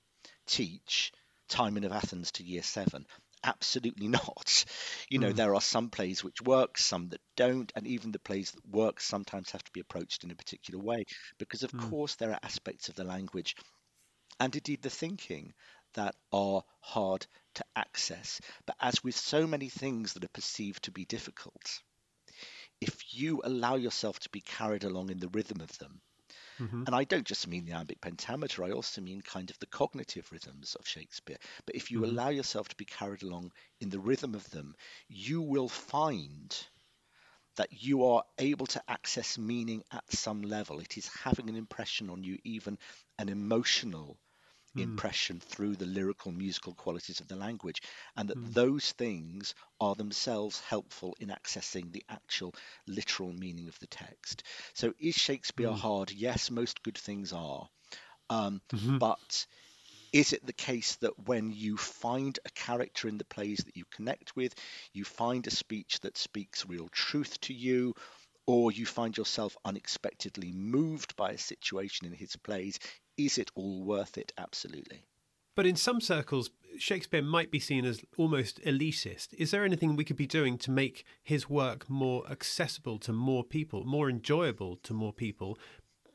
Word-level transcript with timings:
teach 0.46 1.12
Timon 1.50 1.84
of 1.84 1.92
Athens 1.92 2.32
to 2.34 2.44
year 2.44 2.64
seven? 2.64 3.08
Absolutely 3.44 4.08
not. 4.08 4.66
You 5.10 5.20
know, 5.20 5.32
mm. 5.32 5.36
there 5.36 5.56
are 5.56 5.62
some 5.62 5.90
plays 5.90 6.24
which 6.24 6.42
work, 6.42 6.78
some 6.78 7.10
that 7.10 7.22
don't, 7.36 7.72
and 7.76 7.88
even 7.88 8.12
the 8.12 8.20
plays 8.20 8.52
that 8.52 8.68
work 8.68 9.00
sometimes 9.00 9.52
have 9.52 9.64
to 9.64 9.72
be 9.72 9.80
approached 9.80 10.24
in 10.24 10.32
a 10.32 10.36
particular 10.36 10.80
way 10.84 11.06
because, 11.38 11.64
of 11.64 11.72
mm. 11.72 11.90
course, 11.90 12.16
there 12.16 12.32
are 12.32 12.40
aspects 12.44 12.90
of 12.90 12.96
the 12.96 13.04
language 13.04 13.56
and 14.40 14.56
indeed 14.56 14.82
the 14.82 14.90
thinking 14.90 15.54
that 15.94 16.16
are 16.32 16.64
hard 16.80 17.26
to 17.56 17.66
access. 17.76 18.40
But 18.66 18.76
as 18.80 19.04
with 19.04 19.16
so 19.16 19.48
many 19.48 19.70
things 19.70 20.14
that 20.14 20.24
are 20.24 20.30
perceived 20.30 20.84
to 20.84 20.92
be 20.92 21.06
difficult, 21.06 21.82
if 22.80 23.16
you 23.16 23.42
allow 23.44 23.76
yourself 23.76 24.20
to 24.20 24.30
be 24.30 24.42
carried 24.42 24.84
along 24.84 25.10
in 25.10 25.20
the 25.20 25.30
rhythm 25.30 25.62
of 25.62 25.76
them, 25.80 26.02
mm-hmm. 26.60 26.84
and 26.86 26.96
I 26.96 27.04
don't 27.04 27.26
just 27.26 27.48
mean 27.48 27.66
the 27.66 27.74
iambic 27.74 28.02
pentameter, 28.02 28.64
I 28.64 28.72
also 28.72 29.02
mean 29.02 29.22
kind 29.22 29.50
of 29.50 29.60
the 29.60 29.66
cognitive 29.66 30.32
rhythms 30.32 30.76
of 30.76 30.88
Shakespeare. 30.88 31.38
But 31.66 31.76
if 31.76 31.92
you 31.92 32.02
mm-hmm. 32.02 32.12
allow 32.12 32.30
yourself 32.30 32.70
to 32.70 32.76
be 32.76 32.86
carried 32.86 33.24
along 33.24 33.52
in 33.80 33.90
the 33.90 34.00
rhythm 34.00 34.36
of 34.36 34.50
them, 34.52 34.76
you 35.08 35.42
will 35.42 35.70
find 35.70 36.56
that 37.58 37.70
you 37.72 38.06
are 38.06 38.24
able 38.38 38.68
to 38.68 38.82
access 38.88 39.38
meaning 39.38 39.84
at 39.92 40.12
some 40.12 40.44
level. 40.44 40.80
It 40.80 40.98
is 40.98 41.10
having 41.24 41.50
an 41.50 41.56
impression 41.56 42.10
on 42.10 42.24
you, 42.24 42.38
even 42.44 42.78
an 43.18 43.30
emotional 43.30 44.18
mm. 44.78 44.84
impression 44.84 45.40
through 45.40 45.76
the 45.76 45.86
lyrical 45.86 46.32
musical 46.32 46.74
qualities 46.74 47.20
of 47.20 47.28
the 47.28 47.36
language 47.36 47.82
and 48.16 48.30
that 48.30 48.38
mm. 48.38 48.54
those 48.54 48.92
things 48.94 49.56
are 49.80 49.96
themselves 49.96 50.60
helpful 50.62 51.16
in 51.20 51.30
accessing 51.30 51.92
the 51.92 52.04
actual 52.10 52.54
literal 52.88 53.32
meaning 53.34 53.68
of 53.68 53.80
the 53.80 53.88
text 53.88 54.44
so 54.74 54.94
is 55.00 55.16
shakespeare 55.16 55.70
mm. 55.70 55.78
hard 55.78 56.12
yes 56.12 56.52
most 56.52 56.84
good 56.84 56.98
things 56.98 57.34
are 57.34 57.68
um, 58.30 58.62
mm-hmm. 58.74 58.98
but 58.98 59.46
is 60.14 60.34
it 60.34 60.46
the 60.46 60.54
case 60.54 60.96
that 60.98 61.28
when 61.28 61.52
you 61.52 61.78
find 61.78 62.40
a 62.46 62.50
character 62.52 63.08
in 63.08 63.18
the 63.18 63.26
plays 63.26 63.60
that 63.60 63.76
you 63.76 63.84
connect 63.92 64.36
with, 64.36 64.56
you 64.94 65.04
find 65.04 65.46
a 65.46 65.52
speech 65.52 66.00
that 66.02 66.18
speaks 66.18 66.66
real 66.66 66.88
truth 66.90 67.40
to 67.42 67.54
you, 67.54 67.94
or 68.46 68.72
you 68.72 68.86
find 68.86 69.18
yourself 69.18 69.58
unexpectedly 69.66 70.52
moved 70.54 71.16
by 71.18 71.32
a 71.32 71.38
situation 71.38 72.08
in 72.08 72.14
his 72.14 72.36
plays, 72.38 72.80
is 73.18 73.38
it 73.38 73.52
all 73.56 73.84
worth 73.84 74.18
it? 74.18 74.32
Absolutely. 74.38 75.04
But 75.56 75.66
in 75.66 75.76
some 75.76 76.00
circles, 76.00 76.52
Shakespeare 76.78 77.24
might 77.24 77.50
be 77.50 77.60
seen 77.60 77.84
as 77.84 78.04
almost 78.16 78.62
elitist. 78.62 79.34
Is 79.34 79.50
there 79.52 79.66
anything 79.66 79.96
we 79.96 80.06
could 80.06 80.16
be 80.16 80.28
doing 80.28 80.58
to 80.60 80.72
make 80.72 81.04
his 81.24 81.50
work 81.50 81.90
more 81.90 82.30
accessible 82.30 83.00
to 83.00 83.12
more 83.12 83.44
people, 83.44 83.84
more 83.84 84.10
enjoyable 84.10 84.76
to 84.78 84.94
more 84.94 85.14
people, 85.14 85.58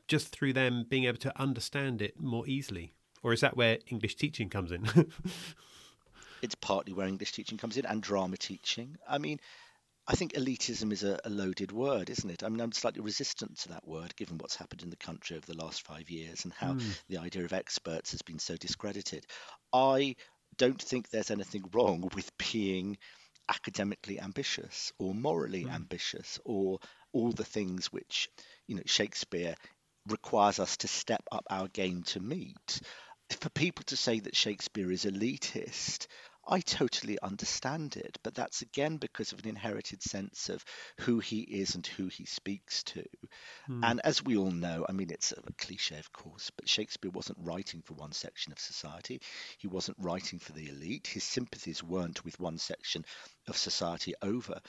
just 0.07 0.29
through 0.29 0.53
them 0.53 0.85
being 0.87 1.03
able 1.03 1.17
to 1.17 1.39
understand 1.39 2.01
it 2.01 2.19
more 2.19 2.47
easily? 2.47 2.93
Or 3.21 3.33
is 3.33 3.41
that 3.41 3.57
where 3.57 3.79
English 3.87 4.15
teaching 4.15 4.49
comes 4.49 4.71
in? 4.71 4.87
it's 6.41 6.55
partly 6.55 6.93
where 6.93 7.07
English 7.07 7.33
teaching 7.33 7.57
comes 7.57 7.77
in 7.77 7.85
and 7.85 8.01
drama 8.01 8.37
teaching. 8.37 8.97
I 9.07 9.17
mean, 9.17 9.39
I 10.05 10.15
think 10.15 10.33
elitism 10.33 10.91
is 10.91 11.03
a, 11.03 11.17
a, 11.23 11.29
loaded 11.29 11.71
word, 11.71 12.09
isn't 12.09 12.29
it? 12.29 12.43
I 12.43 12.49
mean, 12.49 12.59
I'm 12.59 12.73
slightly 12.73 13.01
resistant 13.01 13.59
to 13.59 13.69
that 13.69 13.87
word 13.87 14.15
given 14.17 14.37
what's 14.37 14.57
happened 14.57 14.81
in 14.81 14.89
the 14.89 14.97
country 14.97 15.37
over 15.37 15.45
the 15.45 15.57
last 15.57 15.85
five 15.85 16.09
years 16.09 16.43
and 16.43 16.53
how 16.53 16.73
mm. 16.73 16.83
the 17.07 17.19
idea 17.19 17.45
of 17.45 17.53
experts 17.53 18.11
has 18.11 18.21
been 18.21 18.39
so 18.39 18.57
discredited. 18.57 19.25
I 19.71 20.15
don't 20.57 20.81
think 20.81 21.09
there's 21.09 21.31
anything 21.31 21.63
wrong 21.73 22.09
with 22.13 22.29
being 22.37 22.97
academically 23.49 24.19
ambitious 24.19 24.91
or 24.99 25.13
morally 25.13 25.65
mm. 25.65 25.73
ambitious 25.73 26.37
or 26.43 26.79
all 27.13 27.31
the 27.31 27.45
things 27.45 27.87
which, 27.87 28.29
you 28.67 28.75
know, 28.75 28.83
Shakespeare 28.85 29.55
requires 30.09 30.59
us 30.59 30.77
to 30.77 30.87
step 30.87 31.23
up 31.31 31.45
our 31.49 31.69
game 31.69 32.03
to 32.03 32.19
meet. 32.19 32.81
For 33.39 33.49
people 33.49 33.83
to 33.85 33.97
say 33.97 34.19
that 34.19 34.35
Shakespeare 34.35 34.91
is 34.91 35.05
elitist, 35.05 36.07
I 36.45 36.59
totally 36.59 37.17
understand 37.21 37.95
it, 37.95 38.19
but 38.21 38.35
that's 38.35 38.61
again 38.61 38.97
because 38.97 39.31
of 39.31 39.39
an 39.39 39.47
inherited 39.47 40.03
sense 40.03 40.49
of 40.49 40.63
who 40.99 41.19
he 41.19 41.41
is 41.41 41.75
and 41.75 41.85
who 41.87 42.07
he 42.07 42.25
speaks 42.25 42.83
to. 42.83 43.05
Mm. 43.69 43.79
And 43.83 44.01
as 44.03 44.23
we 44.23 44.35
all 44.35 44.51
know, 44.51 44.85
I 44.87 44.91
mean, 44.91 45.09
it's 45.09 45.31
a 45.31 45.53
cliche, 45.53 45.97
of 45.97 46.11
course, 46.11 46.51
but 46.51 46.67
Shakespeare 46.67 47.11
wasn't 47.11 47.39
writing 47.41 47.81
for 47.81 47.93
one 47.93 48.11
section 48.11 48.51
of 48.51 48.59
society. 48.59 49.21
He 49.57 49.67
wasn't 49.67 49.97
writing 49.99 50.39
for 50.39 50.51
the 50.51 50.67
elite. 50.69 51.07
His 51.07 51.23
sympathies 51.23 51.81
weren't 51.81 52.25
with 52.25 52.39
one 52.39 52.57
section 52.57 53.05
of 53.47 53.57
society 53.57 54.13
over 54.21 54.59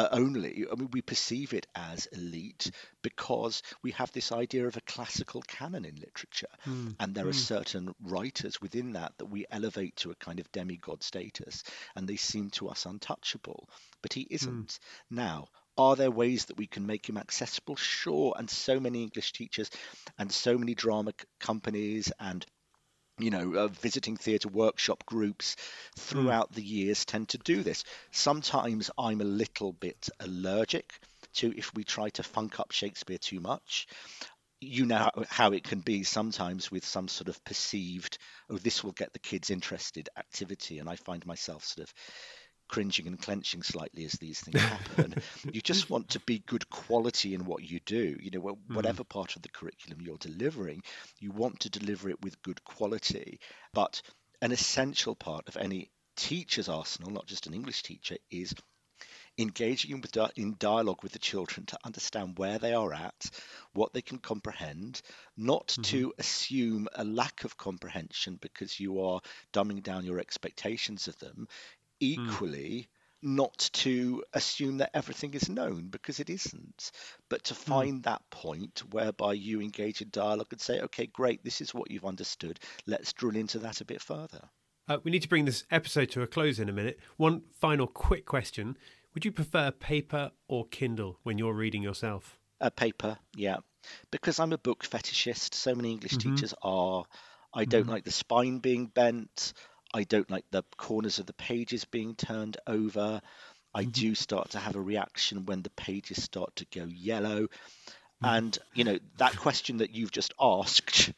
uh, 0.00 0.08
only. 0.12 0.64
I 0.70 0.74
mean, 0.76 0.88
we 0.92 1.02
perceive 1.02 1.52
it 1.52 1.66
as 1.74 2.06
elite 2.06 2.70
because 3.02 3.62
we 3.82 3.90
have 3.92 4.10
this 4.12 4.32
idea 4.32 4.66
of 4.66 4.76
a 4.76 4.82
classical 4.82 5.42
canon 5.42 5.84
in 5.84 5.96
literature, 5.96 6.48
mm. 6.66 6.94
and 6.98 7.14
there 7.14 7.24
mm. 7.24 7.28
are 7.28 7.32
hmm. 7.32 7.38
certain 7.38 7.94
writers 8.02 8.60
within 8.60 8.92
that 8.92 9.12
that 9.18 9.26
we 9.26 9.46
elevate 9.50 9.96
to 9.96 10.10
a 10.10 10.14
kind 10.14 10.40
of 10.40 10.50
demigod 10.52 11.02
status, 11.02 11.64
and 11.96 12.08
they 12.08 12.16
seem 12.16 12.50
to 12.50 12.68
us 12.68 12.86
untouchable. 12.86 13.68
But 14.02 14.14
he 14.14 14.26
isn't. 14.30 14.68
Mm. 14.68 14.78
Now, 15.10 15.48
are 15.76 15.96
there 15.96 16.10
ways 16.10 16.46
that 16.46 16.56
we 16.56 16.66
can 16.66 16.86
make 16.86 17.08
him 17.08 17.18
accessible? 17.18 17.76
Sure. 17.76 18.34
And 18.36 18.48
so 18.48 18.80
many 18.80 19.02
English 19.02 19.32
teachers 19.32 19.70
and 20.18 20.32
so 20.32 20.56
many 20.56 20.74
drama 20.74 21.12
companies 21.38 22.12
and 22.18 22.44
you 23.22 23.30
know, 23.30 23.54
uh, 23.54 23.68
visiting 23.68 24.16
theatre 24.16 24.48
workshop 24.48 25.04
groups 25.06 25.56
throughout 25.96 26.52
mm. 26.52 26.54
the 26.56 26.62
years 26.62 27.04
tend 27.04 27.28
to 27.30 27.38
do 27.38 27.62
this. 27.62 27.84
Sometimes 28.10 28.90
I'm 28.98 29.20
a 29.20 29.24
little 29.24 29.72
bit 29.72 30.08
allergic 30.20 30.92
to 31.34 31.52
if 31.56 31.74
we 31.74 31.84
try 31.84 32.10
to 32.10 32.22
funk 32.22 32.60
up 32.60 32.72
Shakespeare 32.72 33.18
too 33.18 33.40
much. 33.40 33.86
You 34.62 34.84
know 34.84 35.08
how 35.28 35.52
it 35.52 35.64
can 35.64 35.80
be 35.80 36.02
sometimes 36.02 36.70
with 36.70 36.84
some 36.84 37.08
sort 37.08 37.28
of 37.28 37.42
perceived, 37.44 38.18
oh, 38.50 38.58
this 38.58 38.84
will 38.84 38.92
get 38.92 39.12
the 39.14 39.18
kids 39.18 39.48
interested 39.48 40.10
activity. 40.18 40.78
And 40.78 40.88
I 40.88 40.96
find 40.96 41.24
myself 41.24 41.64
sort 41.64 41.88
of 41.88 41.94
cringing 42.70 43.08
and 43.08 43.20
clenching 43.20 43.64
slightly 43.64 44.04
as 44.04 44.12
these 44.12 44.40
things 44.40 44.60
happen. 44.60 45.16
you 45.52 45.60
just 45.60 45.90
want 45.90 46.10
to 46.10 46.20
be 46.20 46.38
good 46.38 46.70
quality 46.70 47.34
in 47.34 47.44
what 47.44 47.68
you 47.68 47.80
do. 47.84 48.16
You 48.20 48.30
know, 48.30 48.40
hmm. 48.40 48.74
whatever 48.74 49.02
part 49.02 49.34
of 49.34 49.42
the 49.42 49.48
curriculum 49.48 50.00
you're 50.00 50.16
delivering, 50.18 50.82
you 51.18 51.32
want 51.32 51.60
to 51.60 51.70
deliver 51.70 52.08
it 52.08 52.22
with 52.22 52.40
good 52.42 52.62
quality. 52.62 53.40
But 53.74 54.02
an 54.40 54.52
essential 54.52 55.16
part 55.16 55.48
of 55.48 55.56
any 55.56 55.90
teacher's 56.16 56.68
arsenal, 56.68 57.10
not 57.10 57.26
just 57.26 57.48
an 57.48 57.54
English 57.54 57.82
teacher, 57.82 58.16
is 58.30 58.54
engaging 59.38 60.02
in 60.36 60.56
dialogue 60.58 61.02
with 61.02 61.12
the 61.12 61.18
children 61.18 61.64
to 61.66 61.78
understand 61.84 62.38
where 62.38 62.58
they 62.58 62.74
are 62.74 62.92
at, 62.92 63.30
what 63.72 63.92
they 63.92 64.02
can 64.02 64.18
comprehend, 64.18 65.00
not 65.36 65.68
mm-hmm. 65.68 65.82
to 65.82 66.12
assume 66.18 66.88
a 66.94 67.04
lack 67.04 67.44
of 67.44 67.56
comprehension 67.56 68.38
because 68.40 68.78
you 68.78 69.02
are 69.02 69.20
dumbing 69.52 69.82
down 69.82 70.04
your 70.04 70.18
expectations 70.18 71.08
of 71.08 71.18
them. 71.18 71.48
Hmm. 72.00 72.06
equally 72.06 72.88
mm. 73.24 73.36
not 73.36 73.70
to 73.74 74.24
assume 74.32 74.78
that 74.78 74.90
everything 74.94 75.34
is 75.34 75.48
known 75.48 75.88
because 75.88 76.20
it 76.20 76.30
isn't, 76.30 76.92
but 77.28 77.44
to 77.44 77.54
hmm. 77.54 77.70
find 77.70 78.00
mm. 78.00 78.04
that 78.04 78.22
point 78.30 78.82
whereby 78.90 79.34
you 79.34 79.60
engage 79.60 80.00
in 80.00 80.08
dialogue 80.10 80.48
and 80.50 80.60
say, 80.60 80.80
okay, 80.80 81.06
great, 81.06 81.44
this 81.44 81.60
is 81.60 81.74
what 81.74 81.90
you've 81.90 82.04
understood. 82.04 82.58
Let's 82.86 83.12
drill 83.12 83.36
into 83.36 83.58
that 83.60 83.80
a 83.80 83.84
bit 83.84 84.00
further. 84.00 84.48
Uh, 84.88 84.98
we 85.04 85.10
need 85.12 85.22
to 85.22 85.28
bring 85.28 85.44
this 85.44 85.62
episode 85.70 86.10
to 86.10 86.22
a 86.22 86.26
close 86.26 86.58
in 86.58 86.68
a 86.68 86.72
minute. 86.72 86.98
One 87.16 87.42
final 87.60 87.86
quick 87.86 88.26
question 88.26 88.76
Would 89.14 89.24
you 89.24 89.30
prefer 89.30 89.70
paper 89.70 90.32
or 90.48 90.66
Kindle 90.66 91.20
when 91.22 91.38
you're 91.38 91.54
reading 91.54 91.82
yourself? 91.82 92.38
A 92.60 92.70
paper, 92.72 93.16
yeah. 93.36 93.58
Because 94.10 94.40
I'm 94.40 94.52
a 94.52 94.58
book 94.58 94.84
fetishist, 94.84 95.54
so 95.54 95.74
many 95.76 95.92
English 95.92 96.14
mm-hmm. 96.14 96.34
teachers 96.34 96.54
are. 96.62 97.04
I 97.54 97.64
don't 97.64 97.82
mm-hmm. 97.82 97.90
like 97.90 98.04
the 98.04 98.10
spine 98.10 98.58
being 98.58 98.86
bent. 98.86 99.52
I 99.92 100.04
don't 100.04 100.30
like 100.30 100.44
the 100.50 100.62
corners 100.76 101.18
of 101.18 101.26
the 101.26 101.32
pages 101.32 101.84
being 101.84 102.14
turned 102.14 102.56
over. 102.66 103.20
I 103.74 103.82
mm-hmm. 103.82 103.90
do 103.90 104.14
start 104.14 104.50
to 104.50 104.58
have 104.58 104.76
a 104.76 104.80
reaction 104.80 105.46
when 105.46 105.62
the 105.62 105.70
pages 105.70 106.22
start 106.22 106.56
to 106.56 106.66
go 106.66 106.84
yellow. 106.84 107.42
Mm-hmm. 107.42 108.26
And, 108.26 108.58
you 108.74 108.84
know, 108.84 108.98
that 109.18 109.36
question 109.36 109.78
that 109.78 109.94
you've 109.94 110.12
just 110.12 110.34
asked 110.40 111.12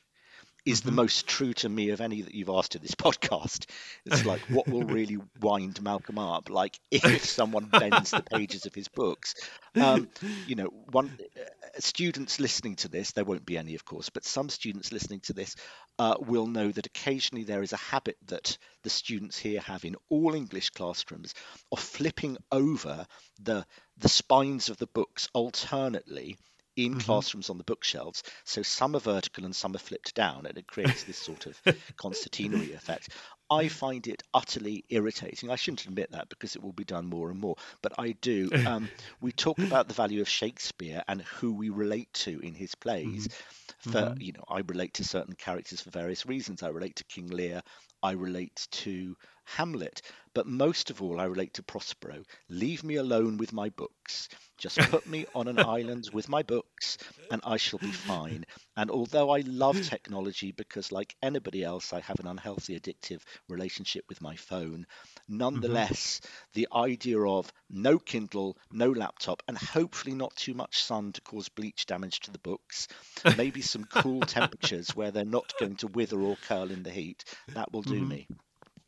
is 0.64 0.80
mm-hmm. 0.80 0.90
the 0.90 0.94
most 0.94 1.26
true 1.26 1.52
to 1.52 1.68
me 1.68 1.90
of 1.90 2.00
any 2.00 2.22
that 2.22 2.34
you've 2.34 2.48
asked 2.48 2.74
in 2.74 2.82
this 2.82 2.94
podcast. 2.96 3.66
It's 4.06 4.24
like, 4.26 4.40
what 4.48 4.68
will 4.68 4.84
really 4.84 5.18
wind 5.40 5.82
Malcolm 5.82 6.18
up? 6.18 6.50
Like, 6.50 6.78
if 6.90 7.24
someone 7.24 7.66
bends 7.66 8.10
the 8.10 8.22
pages 8.22 8.66
of 8.66 8.74
his 8.74 8.88
books. 8.88 9.34
Um, 9.74 10.08
you 10.46 10.54
know, 10.54 10.68
one 10.90 11.18
uh, 11.36 11.44
students 11.78 12.38
listening 12.38 12.76
to 12.76 12.88
this, 12.88 13.12
there 13.12 13.24
won't 13.24 13.46
be 13.46 13.56
any, 13.56 13.74
of 13.74 13.84
course, 13.84 14.10
but 14.10 14.24
some 14.24 14.48
students 14.48 14.92
listening 14.92 15.20
to 15.20 15.32
this 15.32 15.56
uh, 15.98 16.16
will 16.20 16.46
know 16.46 16.70
that 16.70 16.86
occasionally 16.86 17.44
there 17.44 17.62
is 17.62 17.72
a 17.72 17.78
habit 17.78 18.16
that 18.26 18.58
the 18.82 18.90
students 18.90 19.38
here 19.38 19.60
have 19.60 19.84
in 19.84 19.96
all 20.10 20.34
English 20.34 20.70
classrooms 20.70 21.34
of 21.70 21.80
flipping 21.80 22.36
over 22.50 23.06
the 23.40 23.64
the 23.98 24.08
spines 24.08 24.68
of 24.68 24.78
the 24.78 24.86
books 24.86 25.28
alternately 25.32 26.36
in 26.76 26.92
mm-hmm. 26.92 27.00
classrooms 27.00 27.50
on 27.50 27.58
the 27.58 27.64
bookshelves. 27.64 28.22
So 28.44 28.62
some 28.62 28.96
are 28.96 29.00
vertical 29.00 29.44
and 29.44 29.54
some 29.54 29.74
are 29.74 29.78
flipped 29.78 30.14
down, 30.14 30.46
and 30.46 30.56
it 30.56 30.66
creates 30.66 31.04
this 31.04 31.18
sort 31.18 31.46
of 31.46 31.60
concertinary 31.96 32.72
effect. 32.72 33.10
I 33.50 33.68
find 33.68 34.06
it 34.06 34.22
utterly 34.32 34.84
irritating. 34.88 35.50
I 35.50 35.56
shouldn't 35.56 35.84
admit 35.84 36.12
that 36.12 36.30
because 36.30 36.56
it 36.56 36.62
will 36.62 36.72
be 36.72 36.84
done 36.84 37.06
more 37.06 37.30
and 37.30 37.38
more, 37.38 37.56
but 37.82 37.92
I 37.98 38.12
do. 38.12 38.50
Um, 38.62 38.88
we 39.20 39.32
talk 39.32 39.58
about 39.58 39.88
the 39.88 39.94
value 39.94 40.20
of 40.20 40.28
Shakespeare 40.28 41.02
and 41.08 41.20
who 41.20 41.52
we 41.52 41.68
relate 41.68 42.12
to 42.14 42.38
in 42.38 42.54
his 42.54 42.76
plays. 42.76 43.26
Mm-hmm. 43.26 43.90
For 43.90 43.98
mm-hmm. 43.98 44.20
you 44.20 44.32
know, 44.32 44.44
I 44.48 44.60
relate 44.60 44.94
to 44.94 45.04
certain 45.04 45.34
characters 45.34 45.80
for 45.80 45.90
various 45.90 46.24
reasons. 46.24 46.62
I 46.62 46.68
relate 46.68 46.96
to 46.96 47.04
King 47.04 47.26
Lear. 47.26 47.60
I 48.02 48.12
relate 48.12 48.68
to 48.70 49.16
Hamlet, 49.44 50.02
but 50.34 50.46
most 50.46 50.88
of 50.90 51.02
all, 51.02 51.20
I 51.20 51.24
relate 51.24 51.54
to 51.54 51.62
Prospero. 51.62 52.22
Leave 52.48 52.82
me 52.84 52.96
alone 52.96 53.36
with 53.36 53.52
my 53.52 53.68
books. 53.68 54.28
Just 54.56 54.78
put 54.90 55.06
me 55.06 55.26
on 55.34 55.48
an 55.48 55.58
island 55.58 56.08
with 56.12 56.28
my 56.28 56.42
books, 56.42 56.96
and 57.30 57.42
I 57.44 57.58
shall 57.58 57.78
be 57.78 57.92
fine. 57.92 58.46
And 58.76 58.90
although 58.90 59.30
I 59.30 59.40
love 59.40 59.82
technology 59.82 60.52
because, 60.52 60.90
like 60.90 61.14
anybody 61.22 61.62
else, 61.62 61.92
I 61.92 62.00
have 62.00 62.18
an 62.20 62.26
unhealthy 62.26 62.78
addictive 62.78 63.20
relationship 63.48 64.04
with 64.08 64.22
my 64.22 64.36
phone, 64.36 64.86
nonetheless, 65.28 66.20
mm-hmm. 66.20 66.50
the 66.54 66.68
idea 66.74 67.20
of 67.20 67.52
no 67.68 67.98
Kindle, 67.98 68.56
no 68.70 68.90
laptop, 68.90 69.42
and 69.48 69.58
hopefully 69.58 70.14
not 70.14 70.34
too 70.36 70.54
much 70.54 70.82
sun 70.82 71.12
to 71.12 71.20
cause 71.20 71.50
bleach 71.50 71.84
damage 71.84 72.20
to 72.20 72.30
the 72.30 72.38
books, 72.38 72.88
maybe 73.36 73.60
some 73.60 73.84
cool 73.84 74.20
temperatures 74.26 74.96
where 74.96 75.10
they're 75.10 75.24
not 75.24 75.52
going 75.60 75.76
to 75.76 75.88
wither 75.88 76.20
or 76.20 76.36
curl 76.48 76.70
in 76.70 76.82
the 76.82 76.90
heat, 76.90 77.24
that 77.48 77.72
will 77.72 77.82
do 77.82 78.00
mm-hmm. 78.00 78.08
me. 78.08 78.28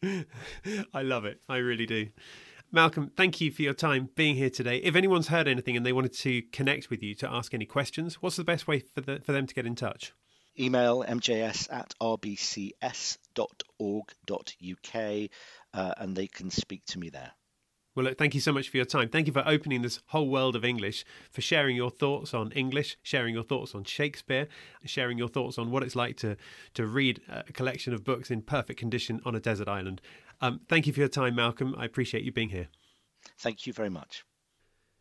I 0.94 1.02
love 1.02 1.24
it. 1.24 1.40
I 1.48 1.56
really 1.56 1.86
do. 1.86 2.08
Malcolm, 2.72 3.10
thank 3.16 3.40
you 3.40 3.52
for 3.52 3.62
your 3.62 3.74
time 3.74 4.08
being 4.16 4.34
here 4.34 4.50
today. 4.50 4.78
If 4.78 4.96
anyone's 4.96 5.28
heard 5.28 5.46
anything 5.46 5.76
and 5.76 5.86
they 5.86 5.92
wanted 5.92 6.12
to 6.14 6.42
connect 6.50 6.90
with 6.90 7.02
you 7.02 7.14
to 7.16 7.30
ask 7.30 7.54
any 7.54 7.66
questions, 7.66 8.20
what's 8.20 8.36
the 8.36 8.44
best 8.44 8.66
way 8.66 8.80
for, 8.80 9.00
the, 9.00 9.20
for 9.20 9.32
them 9.32 9.46
to 9.46 9.54
get 9.54 9.64
in 9.66 9.76
touch? 9.76 10.12
Email 10.58 11.04
mjs 11.04 11.72
at 11.72 11.94
rbcs.org.uk 12.00 13.18
uh, 15.74 15.94
and 15.98 16.16
they 16.16 16.26
can 16.26 16.50
speak 16.50 16.84
to 16.86 16.98
me 16.98 17.10
there. 17.10 17.32
Well, 17.94 18.04
look, 18.06 18.18
thank 18.18 18.34
you 18.34 18.40
so 18.40 18.52
much 18.52 18.68
for 18.68 18.76
your 18.76 18.86
time. 18.86 19.08
Thank 19.08 19.28
you 19.28 19.32
for 19.32 19.46
opening 19.46 19.82
this 19.82 20.00
whole 20.06 20.28
world 20.28 20.56
of 20.56 20.64
English, 20.64 21.04
for 21.30 21.40
sharing 21.40 21.76
your 21.76 21.90
thoughts 21.90 22.34
on 22.34 22.50
English, 22.52 22.96
sharing 23.02 23.34
your 23.34 23.44
thoughts 23.44 23.74
on 23.74 23.84
Shakespeare, 23.84 24.48
sharing 24.84 25.16
your 25.16 25.28
thoughts 25.28 25.58
on 25.58 25.70
what 25.70 25.84
it's 25.84 25.94
like 25.94 26.16
to, 26.18 26.36
to 26.74 26.86
read 26.86 27.20
a 27.28 27.52
collection 27.52 27.94
of 27.94 28.02
books 28.02 28.30
in 28.30 28.42
perfect 28.42 28.80
condition 28.80 29.20
on 29.24 29.36
a 29.36 29.40
desert 29.40 29.68
island. 29.68 30.00
Um, 30.40 30.60
thank 30.68 30.86
you 30.88 30.92
for 30.92 31.00
your 31.00 31.08
time, 31.08 31.36
Malcolm. 31.36 31.74
I 31.78 31.84
appreciate 31.84 32.24
you 32.24 32.32
being 32.32 32.48
here. 32.48 32.68
Thank 33.38 33.66
you 33.66 33.72
very 33.72 33.90
much. 33.90 34.24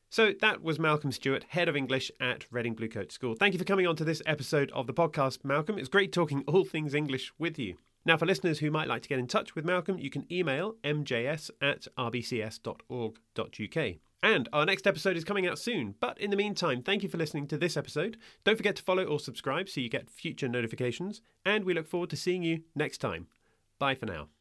So 0.10 0.32
that 0.42 0.62
was 0.62 0.78
Malcolm 0.78 1.12
Stewart, 1.12 1.44
Head 1.48 1.68
of 1.68 1.76
English 1.76 2.12
at 2.20 2.46
Reading 2.52 2.76
Bluecoat 2.76 3.12
School. 3.12 3.34
Thank 3.34 3.54
you 3.54 3.60
for 3.60 3.66
coming 3.66 3.88
on 3.88 3.96
to 3.96 4.06
this 4.06 4.22
episode 4.28 4.70
of 4.72 4.86
the 4.86 4.94
podcast, 4.94 5.44
Malcolm. 5.44 5.80
It's 5.80 5.90
great 5.90 6.14
talking 6.14 6.44
all 6.46 6.64
things 6.64 6.94
English 6.94 7.34
with 7.40 7.58
you. 7.58 7.78
Now, 8.06 8.18
for 8.18 8.26
listeners 8.26 8.60
who 8.60 8.72
might 8.72 8.88
like 8.88 9.02
to 9.04 9.10
get 9.10 9.20
in 9.20 9.28
touch 9.28 9.56
with 9.56 9.66
Malcolm, 9.66 9.98
you 9.98 10.10
can 10.10 10.32
email 10.32 10.76
mjs 10.84 11.50
at 11.62 11.88
rbcs.org.uk. 11.98 13.96
And 14.24 14.48
our 14.54 14.66
next 14.66 14.88
episode 14.88 15.18
is 15.18 15.26
coming 15.26 15.48
out 15.48 15.60
soon. 15.60 15.96
But 16.00 16.18
in 16.18 16.30
the 16.30 16.38
meantime, 16.38 16.82
thank 16.82 17.04
you 17.04 17.10
for 17.10 17.18
listening 17.18 17.48
to 17.48 17.58
this 17.58 17.76
episode. 17.76 18.18
Don't 18.46 18.56
forget 18.56 18.78
to 18.78 18.84
follow 18.84 19.04
or 19.04 19.20
subscribe 19.20 19.68
so 19.68 19.82
you 19.82 19.90
get 19.90 20.10
future 20.10 20.48
notifications. 20.48 21.22
And 21.46 21.66
we 21.66 21.74
look 21.74 21.88
forward 21.88 22.10
to 22.12 22.18
seeing 22.18 22.42
you 22.42 22.62
next 22.74 23.00
time. 23.00 23.28
Bye 23.80 23.96
for 23.96 24.06
now. 24.06 24.34